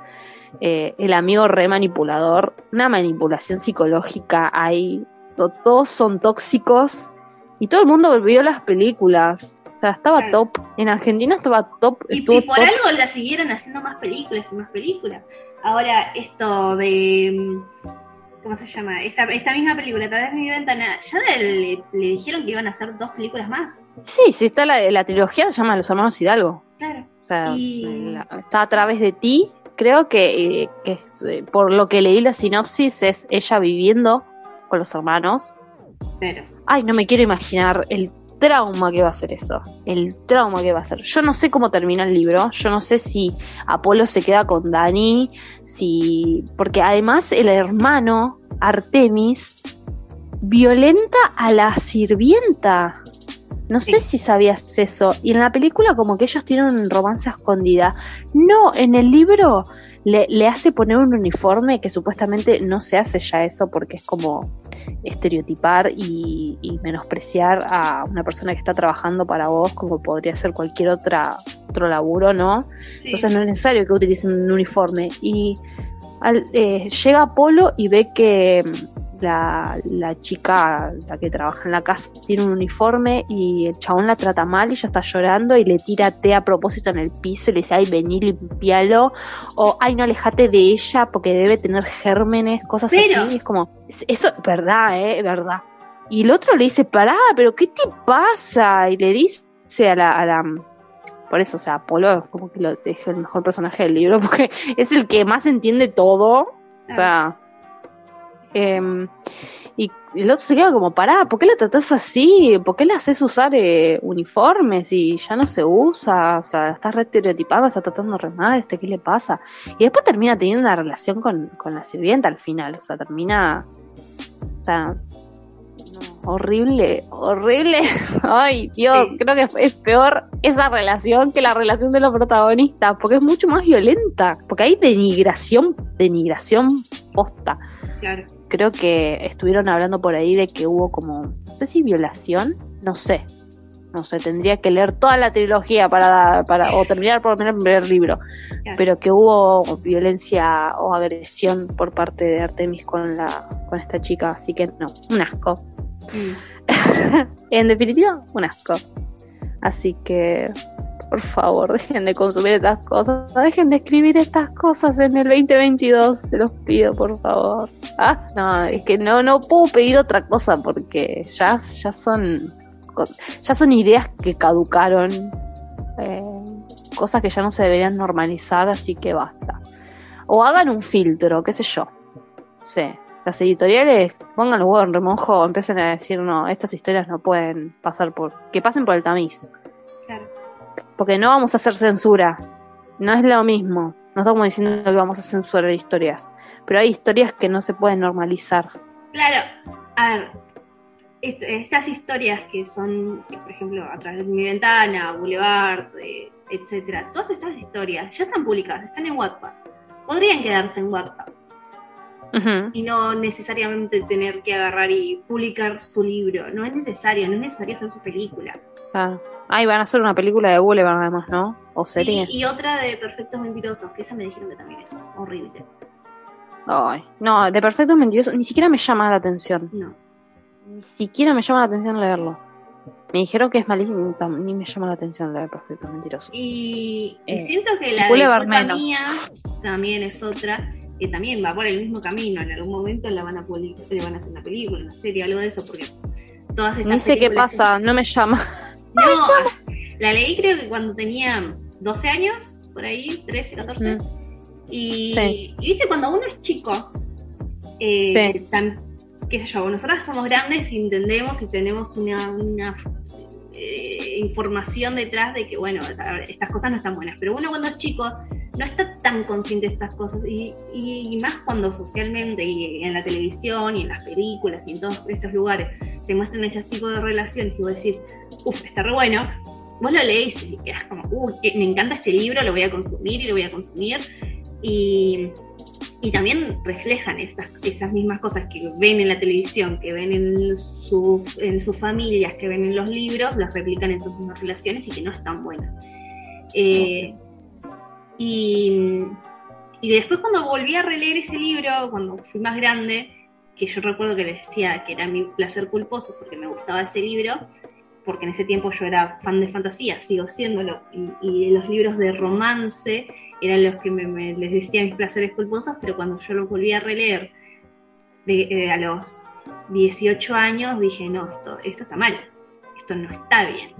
[0.61, 5.05] eh, el amigo re manipulador una manipulación psicológica ahí
[5.37, 7.11] to- todos son tóxicos
[7.59, 10.47] y todo el mundo vio las películas o sea estaba Claro.
[10.53, 12.59] top en Argentina estaba top Y, por top.
[12.59, 15.23] algo la siguieron haciendo más películas y más películas.
[15.63, 17.37] Ahora, esto de.
[18.43, 19.03] ¿Cómo se llama?
[19.03, 22.71] Esta, esta misma película, de mi ventana, ya le, le- le dijeron que iban a
[22.71, 23.93] hacer dos películas más.
[24.05, 27.07] sí sí está la, la trilogía se llama Los Hermanos Hidalgo Claro.
[27.21, 29.51] O sea, Y- la- está a través de ti.
[29.77, 34.25] Creo que, eh, que eh, por lo que leí la sinopsis es ella viviendo
[34.69, 35.55] con los hermanos.
[36.19, 36.43] Pero.
[36.67, 38.11] Ay, no me quiero imaginar el
[38.41, 39.61] trauma que va a ser eso.
[39.85, 41.01] El trauma que va a ser.
[41.03, 42.51] Yo no sé cómo termina el libro.
[42.51, 43.33] Yo no sé si
[43.67, 45.31] Apolo se queda con Dani.
[45.63, 46.45] Si.
[46.57, 49.55] Porque además el hermano, Artemis,
[50.41, 53.03] violenta a la sirvienta.
[53.69, 55.15] No sé si sabías eso.
[55.23, 57.95] Y en la película como que ellos tienen un romance a escondida.
[58.35, 59.63] No, en el libro
[60.05, 64.03] le, le hace poner un uniforme que supuestamente no se hace ya eso porque es
[64.03, 64.51] como
[65.05, 70.53] estereotipar y, y menospreciar a una persona que está trabajando para vos como podría ser
[70.53, 71.37] cualquier otra
[71.69, 72.63] otro laburo, ¿no?
[72.99, 73.09] Sí.
[73.09, 75.09] Entonces no es necesario que utilicen un uniforme.
[75.21, 75.57] Y
[76.21, 78.65] al- eh, llega Apolo y ve que
[79.21, 84.07] la, la chica, la que trabaja en la casa, tiene un uniforme y el chabón
[84.07, 87.11] la trata mal y ella está llorando y le tira té a propósito en el
[87.11, 89.13] piso y le dice, ay, vení, limpialo.
[89.57, 93.35] O, ay, no, alejate de ella porque debe tener gérmenes, cosas Pero- así.
[93.35, 95.23] Y es como, es- eso es verdad, ¿eh?
[95.23, 95.63] Verdad.
[96.09, 98.91] Y el otro le dice, pará, pero ¿qué te pasa?
[98.91, 100.43] Y le dice a la, a la
[101.31, 104.19] por eso, o sea, Apolo es como que lo, es el mejor personaje del libro,
[104.21, 106.41] porque es el que más entiende todo.
[106.91, 107.37] O sea.
[108.55, 109.09] Em,
[109.77, 112.61] y el otro se queda como, pará, ¿por qué la tratás así?
[112.65, 116.39] ¿Por qué le haces usar eh, uniformes y ya no se usa?
[116.39, 119.41] O sea, estás re estereotipada, está tratando re mal, este, ¿qué le pasa?
[119.79, 123.65] Y después termina teniendo una relación con, con la sirvienta al final, o sea, termina.
[124.61, 124.97] O sea.
[126.25, 127.79] horrible, horrible.
[128.23, 129.17] Ay, Dios, Sí.
[129.19, 133.49] creo que es peor esa relación que la relación de los protagonistas, porque es mucho
[133.49, 136.85] más violenta, porque hay denigración, denigración
[137.15, 137.59] posta.
[138.01, 138.25] Claro.
[138.51, 142.95] Creo que estuvieron hablando por ahí de que hubo como, no sé si violación, no
[142.95, 143.25] sé.
[143.95, 147.55] No sé, tendría que leer toda la trilogía para, para o terminar por lo menos
[147.55, 148.19] el primer libro.
[148.63, 148.77] Claro.
[148.77, 154.33] Pero que hubo violencia o agresión por parte de Artemis con la con esta chica,
[154.33, 155.55] así que no, un asco.
[156.13, 156.61] Mm.
[157.51, 158.75] En definitiva, un asco.
[159.61, 160.51] Así que,
[161.11, 163.35] por favor, dejen de consumir estas cosas.
[163.35, 166.19] Dejen de escribir estas cosas en el 2022.
[166.19, 167.69] Se los pido, por favor.
[167.99, 172.55] Ah, no, es que no, no puedo pedir otra cosa porque ya, ya son
[173.43, 175.31] ya son ideas que caducaron.
[175.99, 176.23] eh,
[176.97, 179.61] cosas que ya no se deberían normalizar, así que basta.
[180.27, 181.89] O hagan un filtro, qué sé yo.
[182.63, 182.83] Sí.
[183.25, 187.75] Las editoriales pongan los huevos en remojo, empiecen a decir, no, estas historias no pueden
[187.83, 188.33] pasar por...
[188.51, 189.51] que pasen por el tamiz.
[191.01, 192.39] Porque no vamos a hacer censura.
[192.99, 193.95] No es lo mismo.
[194.15, 196.31] No estamos diciendo que vamos a censurar historias.
[196.67, 198.69] Pero hay historias que no se pueden normalizar.
[199.11, 199.49] Claro,
[199.97, 200.31] a ver,
[201.23, 207.09] est- estas historias que son, por ejemplo, a través de mi ventana, Boulevard, eh, etcétera,
[207.15, 209.53] todas estas historias ya están publicadas, están en Wattpad.
[210.07, 211.29] Podrían quedarse en Wattpad
[212.35, 212.71] Ujú.
[212.75, 216.51] y no necesariamente tener que agarrar y publicar su libro.
[216.51, 218.61] No es necesario, no es necesario hacer su película.
[218.93, 219.17] Ah,
[219.59, 221.57] y van a hacer una película de Boulevard además, ¿no?
[221.75, 222.27] O serie.
[222.27, 225.65] Sí, y otra de Perfectos Mentirosos, que esa me dijeron que también es horrible.
[226.67, 229.69] Ay, no, de Perfectos Mentirosos ni siquiera me llama la atención.
[229.73, 229.95] No.
[230.69, 232.39] Ni siquiera me llama la atención leerlo.
[233.13, 236.31] Me dijeron que es malísimo, ni me llama la atención leer Perfectos Mentirosos.
[236.33, 238.79] Y, y Eh, siento que la de Boulevard menos.
[238.81, 239.01] mía
[239.63, 242.41] también es otra que también va por el mismo camino.
[242.43, 245.25] En algún momento la van a publicar, le van a hacer una película, una serie,
[245.25, 245.87] algo de eso, porque
[246.55, 248.39] todas estas Ni sé qué pasa, no me llama.
[248.95, 249.03] No,
[249.99, 253.97] la leí creo que cuando tenía 12 años, por ahí, 13, 14.
[253.97, 253.99] Mm.
[254.71, 255.55] Y, Sí.
[255.61, 256.93] y viste, cuando uno es chico,
[257.81, 258.81] eh, tan-
[259.29, 262.77] qué sé yo, nosotras somos grandes y entendemos y tenemos una, una,
[263.55, 265.83] eh, información detrás de que, bueno,
[266.27, 267.17] estas cosas no están buenas.
[267.21, 268.09] Pero uno cuando es chico
[268.59, 270.21] no está tan consciente de estas cosas.
[270.27, 274.81] Y, y más cuando socialmente y en la televisión y en las películas y en
[274.81, 275.69] todos estos lugares
[276.03, 278.03] se muestran ese tipo de relaciones y vos decís,
[278.45, 279.29] uff, está re bueno,
[279.81, 283.21] vos lo lees y quedas como, uy, me encanta este libro, lo voy a consumir
[283.23, 283.99] y lo voy a consumir.
[284.63, 285.31] Y,
[286.03, 290.57] y también reflejan estas, esas mismas cosas que ven en la televisión, que ven en,
[290.57, 294.89] su, en sus familias, que ven en los libros, las replican en sus mismas relaciones
[294.89, 295.73] y que no están buenas.
[296.55, 297.15] Eh,
[298.23, 299.09] y,
[299.81, 304.25] después cuando volví a releer ese libro, cuando fui más grande, que yo recuerdo que
[304.25, 307.49] les decía que era mi placer culposo porque me gustaba ese libro,
[308.05, 310.83] porque en ese tiempo yo era fan de fantasía, sigo siéndolo,
[311.23, 313.07] y, los libros de romance
[313.41, 316.81] eran los que me, les decía mis placeres culposos, pero cuando yo los volví a
[316.81, 317.33] releer
[318.27, 319.25] eh, a los
[319.71, 322.21] 18 años, dije, no, esto, esto está mal,
[322.77, 323.71] esto no está bien.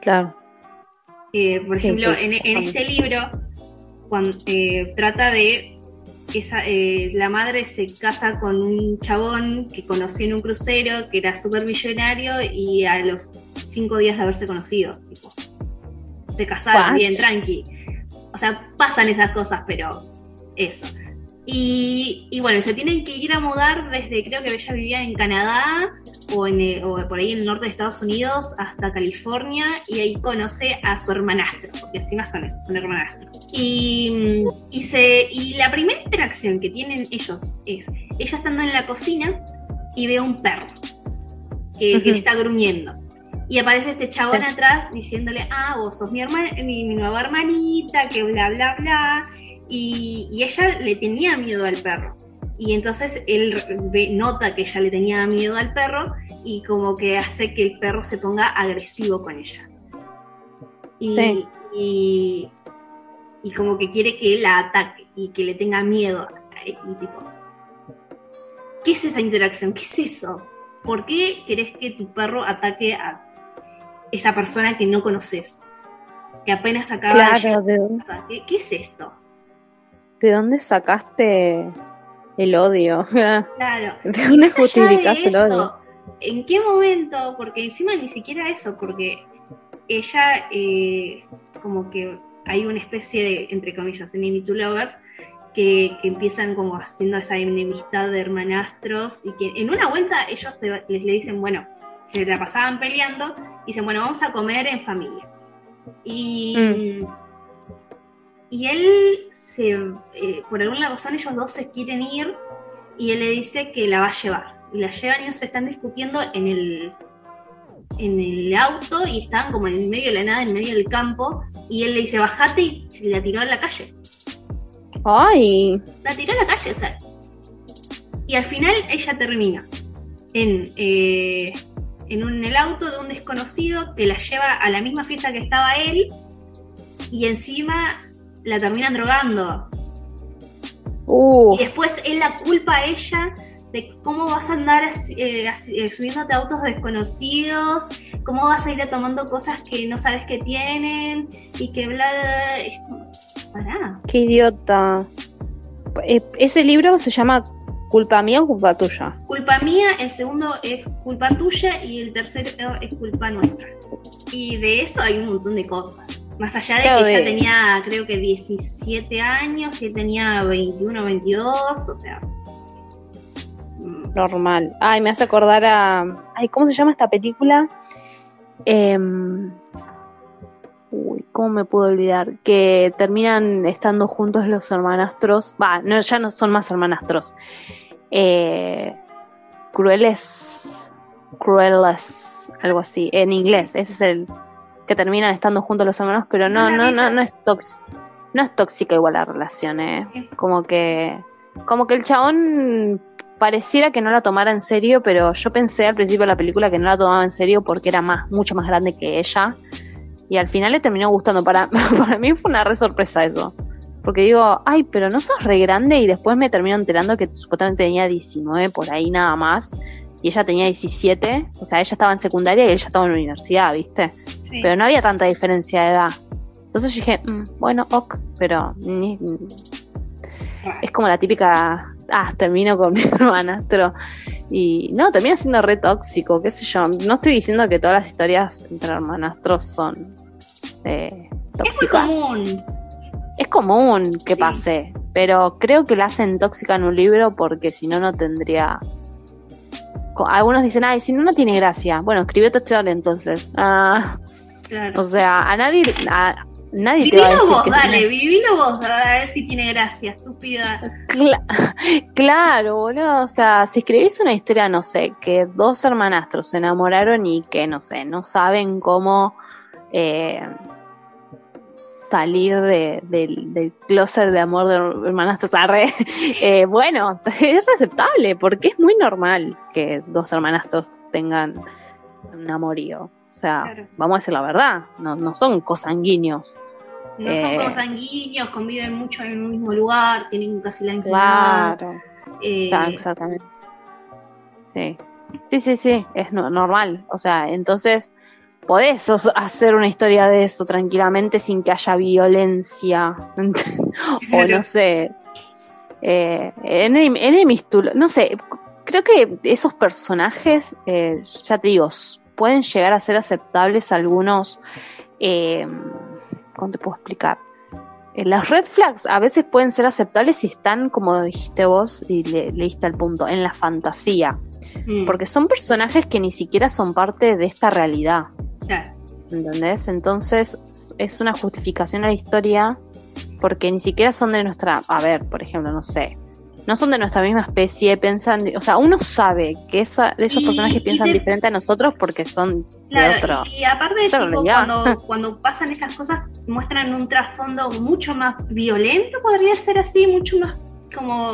[0.00, 0.41] Claro.
[1.32, 3.30] Eh, por ejemplo, En, en, este libro,
[4.08, 5.78] cuando eh, trata de
[6.34, 11.18] esa, eh, la madre se casa con un chabón que conoció en un crucero, que
[11.18, 13.30] era súper millonario, y a los
[13.68, 15.32] cinco días de haberse conocido, tipo,
[16.36, 16.94] se casaron What?
[16.96, 17.64] bien, tranqui.
[18.34, 20.06] O sea, pasan esas cosas, pero
[20.56, 20.86] eso.
[21.46, 25.14] Y, y bueno, se tienen que ir a mudar desde, creo que ella vivía en
[25.14, 25.92] Canadá
[26.34, 30.14] o, en, o por ahí en el norte de Estados Unidos hasta California y ahí
[30.20, 33.40] conoce a su hermanastro, porque encima son esos, son hermanastros.
[33.52, 38.86] Y, y, se, y la primera interacción que tienen ellos es ella estando en la
[38.86, 39.44] cocina
[39.96, 40.66] y ve un perro
[41.78, 42.94] que, que le está gruñendo.
[43.48, 44.46] Y aparece este chabón Sí.
[44.52, 49.30] atrás diciéndole, ah, vos sos mi, hermana, mi, mi nueva hermanita, que bla, bla, bla.
[49.68, 52.16] Y, y ella le tenía miedo al perro.
[52.64, 53.60] Y entonces él
[53.90, 57.78] ve- nota que ella le tenía miedo al perro y como que hace que el
[57.80, 59.68] perro se ponga agresivo con ella.
[61.00, 61.44] Y, Sí.
[61.74, 62.50] y,
[63.42, 66.28] y como que quiere que la ataque y que le tenga miedo.
[66.64, 67.20] Y tipo,
[68.84, 69.72] ¿qué es esa interacción?
[69.72, 70.46] ¿Qué es eso?
[70.84, 73.26] ¿Por qué querés que tu perro ataque a
[74.12, 75.64] esa persona que no conoces?
[76.46, 77.80] Que apenas acaba de Claro, ¿de.
[78.28, 79.12] ¿Qué, qué es esto?
[80.20, 81.68] de dónde sacaste
[82.42, 83.06] el odio?
[83.12, 83.94] ¿De Claro.
[84.04, 85.74] dónde de justificás el odio?
[86.20, 87.34] ¿En qué momento?
[87.36, 89.24] Porque encima ni siquiera eso, porque
[89.88, 91.24] ella, eh,
[91.62, 94.96] como que hay una especie de, entre comillas, enemy to lovers,
[95.54, 100.54] que, que empiezan como haciendo esa enemistad de hermanastros y que en una vuelta ellos
[100.54, 101.66] se- les le dicen, bueno,
[102.06, 103.34] se la pasaban peleando,
[103.64, 105.28] y dicen, bueno, vamos a comer en familia.
[106.04, 107.04] Y,
[108.52, 112.34] y él, se, eh, por alguna razón, ellos dos se quieren ir
[112.98, 114.60] y él le dice que la va a llevar.
[114.74, 116.92] Y la llevan y ellos se están discutiendo en el,
[117.96, 120.84] en el auto y estaban como en el medio de la nada, en medio del
[120.84, 121.42] campo.
[121.70, 123.94] Y él le dice, bajate y se la tiró a la calle.
[125.02, 126.98] Ay, La tiró a la calle, o sea.
[128.26, 129.66] Y al final ella termina
[130.34, 131.54] en, eh,
[132.10, 135.38] en un, el auto de un desconocido que la lleva a la misma fiesta que
[135.38, 136.06] estaba él
[137.10, 138.11] y encima
[138.44, 139.68] la terminan drogando.
[141.54, 143.34] Y después él la culpa a ella
[143.72, 144.84] de cómo vas a andar
[145.16, 147.86] eh, eh, subiéndote a autos desconocidos,
[148.24, 151.28] cómo vas a ir tomando cosas que no sabes que tienen
[151.58, 154.00] y que bla, bla, pará.
[154.06, 155.04] qué idiota.
[156.04, 157.44] Eh, Ese libro se llama
[157.88, 159.18] ¿Culpa mía o culpa tuya?
[159.26, 163.68] Culpa mía, el segundo es culpa tuya y el tercero es culpa nuestra.
[164.30, 166.06] Y de eso hay un montón de cosas.
[166.42, 170.42] Más allá de Claro, que ella de- tenía, creo que 17 años y él tenía
[170.42, 172.20] 21, 22, o sea.
[173.78, 174.72] mm, Normal.
[174.80, 176.04] Ay, me hace acordar a.
[176.34, 177.68] Ay, ¿cómo se llama esta película?
[178.64, 179.52] Em,
[180.90, 182.34] Uy, ¿cómo me puedo olvidar?
[182.42, 185.54] Que terminan estando juntos los hermanastros.
[185.62, 187.34] Va, no, ya no son más hermanastros.
[188.10, 188.94] Eh,
[189.72, 190.92] crueles.
[191.38, 192.52] Crueles.
[192.60, 193.08] Algo así.
[193.12, 193.74] En inglés.
[193.74, 194.26] Ese es el.
[194.86, 196.24] Que terminan estando juntos los hermanos.
[196.30, 197.86] Pero no, No no, no, es tóxica.
[198.34, 200.28] No es tóxica igual la relación, eh.
[200.36, 201.22] Como que.
[201.66, 203.00] Como que el chabón
[203.38, 206.70] pareciera que no la tomara en serio, pero yo pensé al principio de la película
[206.70, 209.54] que no la tomaba en serio porque era más, mucho más grande que ella.
[210.28, 211.44] Y al final le terminó gustando.
[211.44, 211.68] Para,
[211.98, 213.54] para mí fue una re sorpresa eso.
[214.02, 217.84] Porque digo, ay, pero no sos re grande y después me termino enterando que supuestamente
[217.84, 219.76] tenía 19 por ahí nada más.
[220.22, 223.16] Y ella tenía 17, o sea, ella estaba en secundaria y ella estaba en la
[223.18, 224.12] universidad, ¿viste?
[224.42, 224.60] sí.
[224.62, 226.10] Pero no había tanta diferencia de edad.
[226.66, 229.18] Entonces yo dije, "Mm, bueno, ok, pero ni-
[230.80, 233.94] es como la típica, ah, termino con mi hermanastro.
[234.50, 236.86] Y no, termina siendo re tóxico, qué sé yo.
[236.86, 240.14] No estoy diciendo que todas las historias entre hermanastros son
[240.84, 242.14] eh, Es muy tóxicas.
[242.14, 242.64] común.
[243.38, 244.40] es común que Sí.
[244.40, 248.78] pase, pero creo que la hacen tóxica en un libro porque si no, no tendría.
[250.28, 252.00] Algunos dicen, ay, si no, no tiene gracia.
[252.02, 253.48] Bueno, escribe otra historia entonces.
[253.56, 254.18] Ah,
[254.68, 255.00] Claro.
[255.00, 256.34] o sea, a nadie, a
[256.72, 259.46] nadie te va a Vivilo decir vos, que dale, tiene- vivilo vos, a ver si
[259.46, 260.80] tiene gracia, estúpida.
[261.08, 261.44] Cla-
[262.14, 263.22] claro, boludo.
[263.22, 267.66] O sea, si escribís una historia, no sé, que dos hermanastros se enamoraron y que,
[267.66, 269.34] no sé, no saben cómo
[269.92, 270.40] eh,
[272.10, 274.74] salir de- del, del closet de amor de
[275.08, 275.84] hermanastros, arre,
[276.42, 281.62] eh, bueno, es aceptable porque es muy normal que dos hermanastros tengan
[282.32, 283.04] un amorío.
[283.04, 283.86] O sea, Claro.
[283.96, 286.58] vamos a decir la verdad, no, no son cosanguíneos.
[287.18, 287.38] No Eh.
[287.38, 291.76] son como sanguíneos, conviven mucho en un mismo lugar, tienen casi la misma.
[291.78, 292.00] Claro.
[292.42, 293.44] eh, exactamente.
[294.74, 294.98] Sí.
[295.46, 297.04] Sí, sí, sí, es no- normal.
[297.08, 298.10] O sea, entonces
[298.66, 303.16] podés hacer una historia de eso tranquilamente sin que haya violencia.
[304.32, 305.10] o no sé.
[306.00, 308.36] Eh, enem- enemies to no sé.
[308.84, 311.88] Creo que esos personajes, eh, ya te digo,
[312.34, 314.58] pueden llegar a ser aceptables algunos.
[315.20, 315.66] Eh,
[316.56, 317.38] ¿Cómo te puedo explicar?
[318.14, 322.24] Eh, Las red flags a veces pueden ser aceptables si están, como dijiste vos, y
[322.24, 324.38] le, leíste al punto, en la fantasía.
[324.86, 328.24] mm, Porque son personajes que ni siquiera son parte de esta realidad.
[328.80, 328.96] Claro.
[329.30, 329.88] ¿Entendés?
[329.88, 330.58] Entonces
[330.98, 332.78] es una justificación a la historia
[333.40, 334.82] porque ni siquiera son de nuestra...
[334.88, 336.18] A ver, por ejemplo, no sé.
[336.66, 338.44] No son de nuestra misma especie, piensan...
[338.56, 341.94] O sea, uno sabe que esa, esos Y- personajes y piensan te- diferente a nosotros
[341.98, 343.42] porque son de otro...
[343.58, 349.18] y, aparte, otra tipo, cuando, cuando pasan estas cosas, muestran un trasfondo mucho más violento,
[349.22, 350.54] podría ser así, mucho más
[350.92, 351.32] como,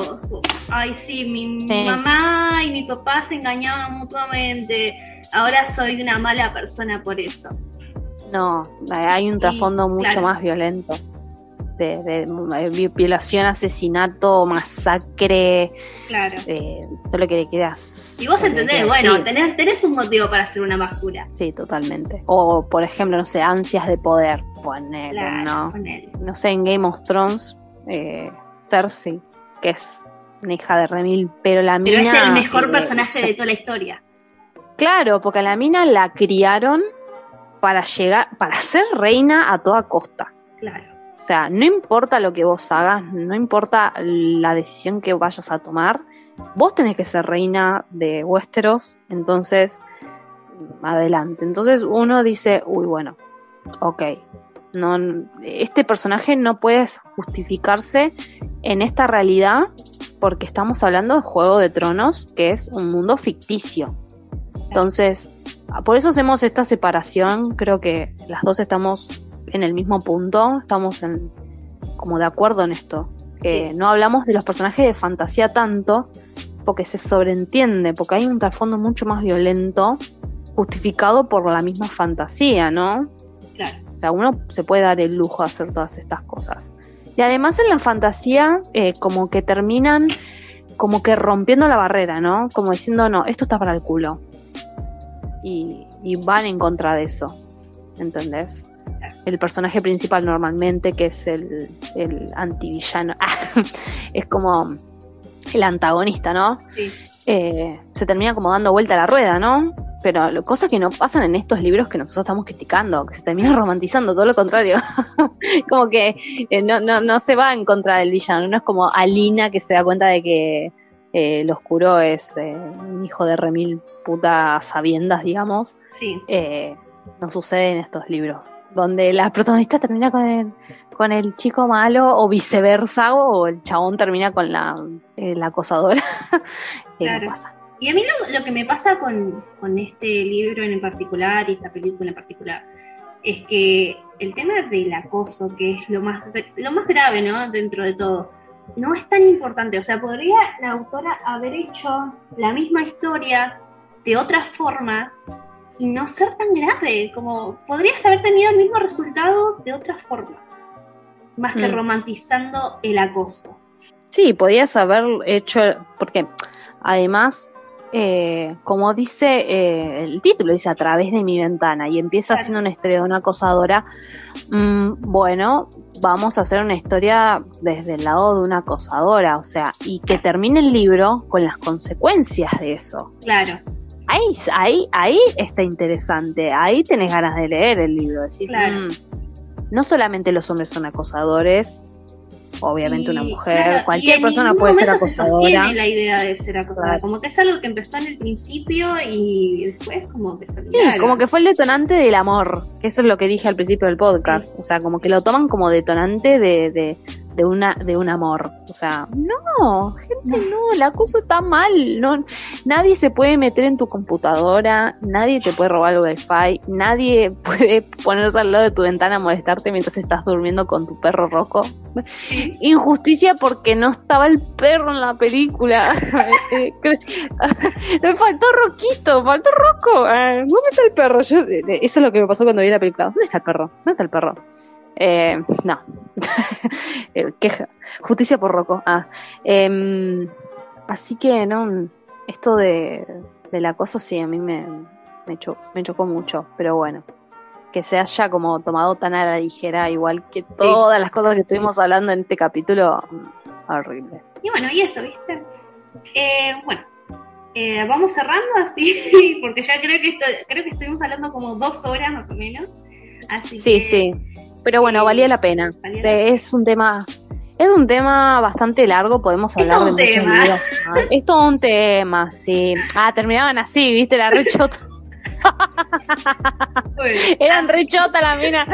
[0.71, 1.85] ay, sí, mi Sí.
[1.89, 4.99] mamá y mi papá se engañaban mutuamente,
[5.33, 7.51] ahora soy una mala persona por eso.
[8.33, 10.27] No, hay un trasfondo mucho claro.
[10.29, 10.95] más violento.
[11.79, 15.71] De, de- de vi- violación, asesinato, masacre,
[16.09, 16.35] Claro.
[16.49, 18.19] eh, todo lo que le quieras.
[18.21, 21.29] Y vos entendés, bueno, tenés, tenés un motivo para hacer una basura.
[21.31, 22.25] Sí, totalmente.
[22.27, 24.43] O, por ejemplo, no sé, ansias de poder.
[24.61, 25.71] Claro, ¿no?
[25.71, 26.11] ponele.
[26.21, 27.57] No sé, en Game of Thrones,
[27.87, 28.29] eh,
[28.59, 29.21] Cersei,
[29.61, 30.07] que es
[30.43, 32.01] una hija de Remil, pero la Pero mina.
[32.01, 34.03] es el mejor eh, personaje de toda la historia.
[34.77, 36.83] Claro, porque a la mina la criaron
[37.61, 40.33] para llegar, para ser reina a toda costa.
[40.59, 40.85] Claro.
[41.17, 45.59] O sea, no importa lo que vos hagas, no importa la decisión que vayas a
[45.59, 46.01] tomar,
[46.55, 49.83] vos tenés que ser reina de Westeros, entonces,
[50.83, 51.45] adelante.
[51.45, 53.17] Entonces uno dice, uy, bueno,
[53.81, 54.03] ok,
[54.73, 54.97] no,
[55.43, 56.85] este personaje no puede
[57.17, 58.13] justificarse
[58.63, 59.69] en esta realidad
[60.21, 63.95] porque estamos hablando de Juego de Tronos, que es un mundo ficticio.
[64.67, 65.33] Entonces,
[65.85, 71.03] por eso hacemos esta separación, creo que las dos estamos en el mismo punto, estamos
[71.03, 71.31] en,
[71.97, 73.09] como de acuerdo en esto.
[73.41, 73.75] Que Sí.
[73.77, 76.09] no hablamos de los personajes de fantasía tanto,
[76.65, 79.97] porque se sobreentiende, porque hay un trasfondo mucho más violento,
[80.55, 83.09] justificado por la misma fantasía, ¿no?
[83.99, 86.73] O sea, uno se puede dar el lujo de hacer todas estas cosas.
[87.17, 90.07] Y además en la fantasía, eh, como que terminan
[90.77, 92.49] como que rompiendo la barrera, ¿no?
[92.53, 94.21] Como diciendo, no, esto está para el culo.
[95.43, 97.37] Y, y van en contra de eso,
[97.99, 98.71] ¿entendés?
[99.25, 103.15] El personaje principal normalmente, que es el, el antivillano,
[104.15, 104.77] es como
[105.53, 106.61] el antagonista, ¿no?
[106.73, 106.93] Sí.
[107.27, 109.75] Eh, se termina como dando vuelta a la rueda, ¿no?
[110.03, 113.23] Pero lo- cosas que no pasan en estos libros que nosotros estamos criticando, que se
[113.23, 114.77] termina romantizando, todo lo contrario.
[115.69, 116.17] como que
[116.51, 119.61] eh, no, no, no se va en contra del villano, no es como Alina que
[119.61, 120.67] se da cuenta de que
[121.13, 125.77] eh, el oscuro es eh, un hijo de remil puta sabiendas, digamos.
[125.91, 126.21] Sí.
[126.29, 126.77] Eh,
[127.21, 128.41] no sucede en estos libros,
[128.75, 130.53] donde la protagonista termina con el,
[130.95, 134.75] con el chico malo o viceversa, o el chabón termina con la,
[135.17, 136.01] la acosadora.
[136.99, 137.29] Claro.
[137.29, 137.55] pasa.
[137.81, 141.55] Y a mí lo, lo que me pasa con, con este libro en particular y
[141.55, 142.65] esta película en particular
[143.23, 146.23] es que el tema del acoso, que es lo más,
[146.57, 147.51] lo más grave, ¿no?
[147.51, 148.33] Dentro de todo,
[148.77, 149.79] no es tan importante.
[149.79, 153.61] O sea, podría la autora haber hecho la misma historia
[154.05, 155.13] de otra forma
[155.79, 157.13] y no ser tan grave.
[157.15, 160.37] Como podrías haber tenido el mismo resultado de otra forma,
[161.37, 161.73] más que Mm.
[161.75, 163.59] romantizando el acoso.
[164.11, 165.61] Sí, podías haber hecho,
[165.99, 166.27] porque
[166.81, 167.55] además,
[167.93, 172.41] eh, como dice eh, el título, dice a través de mi ventana y empieza Claro.
[172.41, 173.85] haciendo una historia de una acosadora,
[174.51, 175.69] mm, bueno,
[176.01, 180.19] vamos a hacer una historia desde el lado de una acosadora, o sea, y que
[180.19, 183.13] termine el libro con las consecuencias de eso.
[183.23, 183.59] Claro,
[184.11, 184.23] Ahí,
[184.55, 188.87] ahí, ahí está interesante, ahí tenés ganas de leer el libro, decís, Claro.
[188.89, 188.89] "Mm,
[189.71, 191.85] no solamente los hombres son acosadores,
[192.61, 195.31] obviamente una mujer, claro, cualquier persona puede ser se acosadora.
[195.41, 197.01] sostiene la idea de ser acosadora, Claro.
[197.03, 200.79] como que es algo que empezó en el principio y después como que se Sí,
[201.01, 202.67] como que fue el detonante del amor.
[202.83, 204.59] Eso es lo que dije al principio del podcast.
[204.59, 206.97] O sea, como que lo toman como detonante de, de,
[207.39, 208.51] de una, de un amor.
[208.69, 212.01] O sea, no, gente, no, el acoso está mal.
[212.01, 212.25] No,
[212.65, 217.83] nadie se puede meter en tu computadora, nadie te puede robar el wifi, nadie puede
[218.05, 221.63] ponerse al lado de tu ventana a molestarte mientras estás durmiendo con tu perro rojo.
[222.05, 222.53] Sí.
[222.61, 225.93] Injusticia porque no estaba el perro en la película.
[226.51, 226.73] Eh,
[228.03, 230.05] Me faltó Roquito, faltó Rocco.
[230.07, 231.21] Ah, ¿Dónde está el perro?
[231.21, 233.07] Yo- eh, eh, eso es lo que me pasó cuando vi la película.
[233.07, 233.71] ¿Dónde está el perro?
[233.85, 234.35] ¿Dónde está el perro?
[235.01, 235.79] Eh, no.
[237.15, 237.69] Eh, queja.
[238.01, 238.83] Justicia por Rocco.
[238.85, 239.07] Ah.
[239.45, 240.29] Em,
[240.89, 241.89] así que, no.
[242.27, 243.07] Esto de,
[243.51, 244.67] del acoso sí, a mí me,
[245.27, 246.47] me, cho- me chocó mucho.
[246.57, 247.03] Pero bueno.
[247.73, 251.43] Que se haya como tomado tan a la ligera, igual que todas las cosas que
[251.43, 253.03] estuvimos hablando en este capítulo.
[253.69, 254.23] Horrible.
[254.43, 255.43] Y bueno, y eso, ¿viste?
[256.15, 256.81] Eh, bueno,
[257.55, 261.85] eh, vamos cerrando así, porque ya creo que esto, creo que estuvimos hablando como dos
[261.85, 262.69] horas más o menos.
[263.29, 264.13] Así Sí, que, sí.
[264.69, 265.71] Pero bueno, valía la pena.
[265.83, 267.07] valía la Te- Es un tema.
[267.59, 270.35] Es un tema bastante largo, podemos Es hablar de un tema.
[271.11, 272.75] Es todo un tema, sí.
[272.95, 274.77] Ah, terminaban así, viste, la rechota.
[277.41, 278.67] Eran rechota la mina.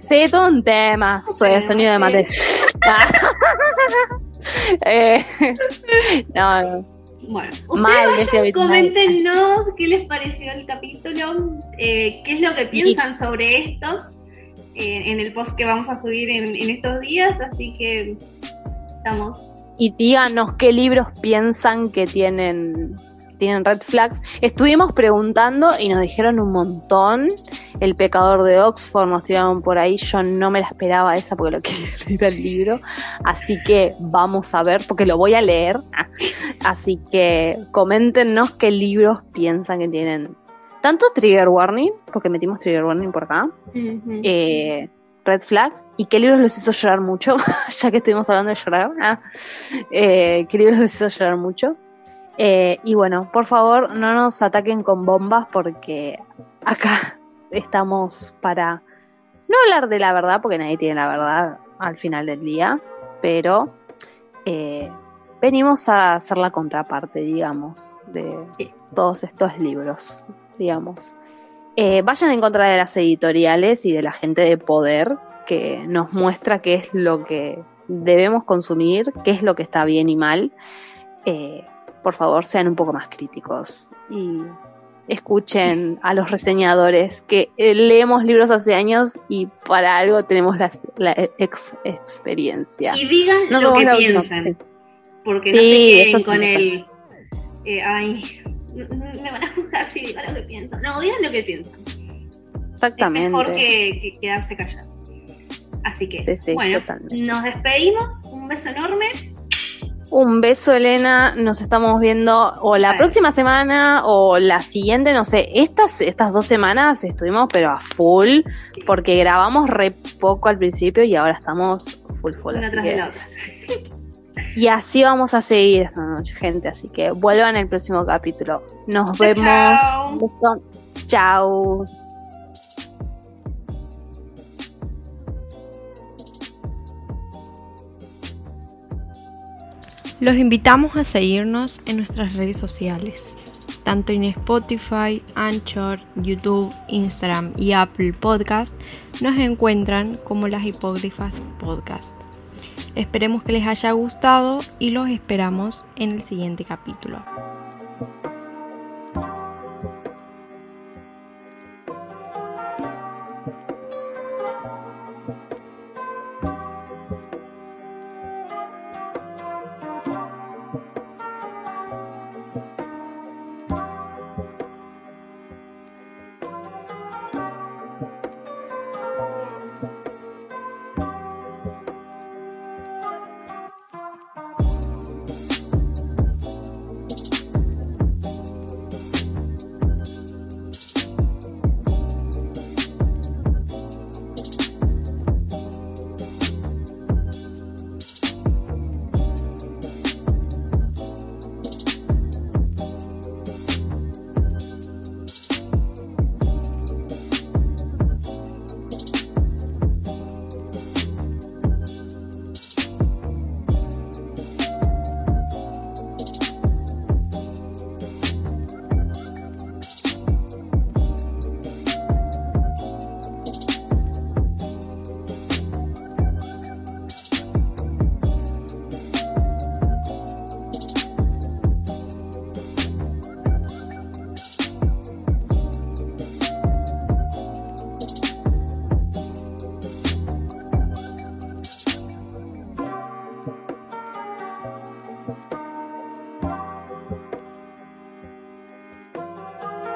[0.00, 1.20] Sí, todo un tema.
[1.22, 2.26] Soy el sonido de mate.
[2.86, 3.06] Ah.
[4.86, 5.24] Eh,
[6.34, 6.82] no, no.
[7.28, 7.52] Bueno,
[8.18, 13.58] ustedes vayan, coméntenos qué les pareció el capítulo, eh, qué es lo que piensan sobre
[13.58, 14.08] esto
[14.74, 18.16] en el post que vamos a subir en, en estos días, así que
[18.96, 19.52] estamos.
[19.78, 22.96] y díganos qué libros piensan que tienen
[23.42, 24.22] tienen red flags.
[24.40, 27.28] Estuvimos preguntando y nos dijeron un montón.
[27.80, 29.96] El pecador de Oxford nos tiraron por ahí.
[29.96, 32.80] Yo no me la esperaba esa porque lo quería leer el libro.
[33.24, 35.80] Así que vamos a ver porque lo voy a leer.
[36.64, 40.36] Así que coméntenos qué libros piensan que tienen.
[40.82, 44.88] Tanto trigger warning, porque metimos trigger warning por acá, eh,
[45.24, 47.36] red flags y qué libros los hizo llorar mucho,
[47.68, 48.90] ya que estuvimos hablando de llorar.
[49.00, 49.20] ah,
[49.90, 51.76] eh, qué libros los hizo llorar mucho.
[52.38, 56.18] Eh, y bueno, por favor, no nos ataquen con bombas porque
[56.64, 57.18] acá
[57.50, 58.82] estamos para
[59.48, 62.80] no hablar de la verdad, porque nadie tiene la verdad al final del día,
[63.20, 63.72] pero
[64.46, 64.90] eh,
[65.40, 68.72] venimos a hacer la contraparte, digamos, de Sí.
[68.94, 70.24] todos estos libros,
[70.62, 71.14] digamos.
[71.76, 76.12] Eh, vayan en contra de las editoriales y de la gente de poder que nos
[76.12, 77.58] muestra qué es lo que
[77.88, 80.52] debemos consumir, qué es lo que está bien y mal.
[81.24, 81.64] Eh,
[82.02, 84.40] por favor, sean un poco más críticos y
[85.08, 90.86] escuchen a los reseñadores que eh, leemos libros hace años y para algo tenemos las-
[90.96, 92.92] la, ex- experiencia.
[92.96, 94.56] Y digan No lo que piensan, sí.
[95.24, 96.86] porque no Sí, se eso queden sí con el.
[97.64, 98.42] eh, ay,
[98.74, 100.80] me van a juzgar si digo lo que piensan.
[100.82, 101.80] No, digan lo que piensan.
[101.86, 103.28] Es Exactamente.
[103.30, 104.92] mejor que, que quedarse callado.
[105.84, 107.16] Así que, Sí, sí, bueno, totalmente.
[107.22, 108.24] nos despedimos.
[108.32, 109.06] Un beso enorme.
[110.10, 111.34] Un beso, Elena.
[111.36, 115.48] Nos estamos viendo o la próxima semana o la siguiente, no sé.
[115.54, 118.40] Estas, estas dos semanas estuvimos pero a full
[118.86, 122.56] porque grabamos re poco al principio y ahora estamos full full.
[122.56, 123.22] Una así tras que- de la otra.
[124.56, 126.68] Y así vamos a seguir esta noche, gente.
[126.68, 128.62] Así que vuelvan el próximo capítulo.
[128.86, 129.78] Nos vemos.
[131.06, 131.84] Chao.
[140.22, 143.36] Los invitamos a seguirnos en nuestras redes sociales,
[143.82, 148.72] tanto en Spotify, Anchor, YouTube, Instagram y Apple Podcast.
[149.20, 152.21] Nos encuentran como las hipógrafas podcast.
[152.94, 157.22] Esperemos que les haya gustado y los esperamos en el siguiente capítulo.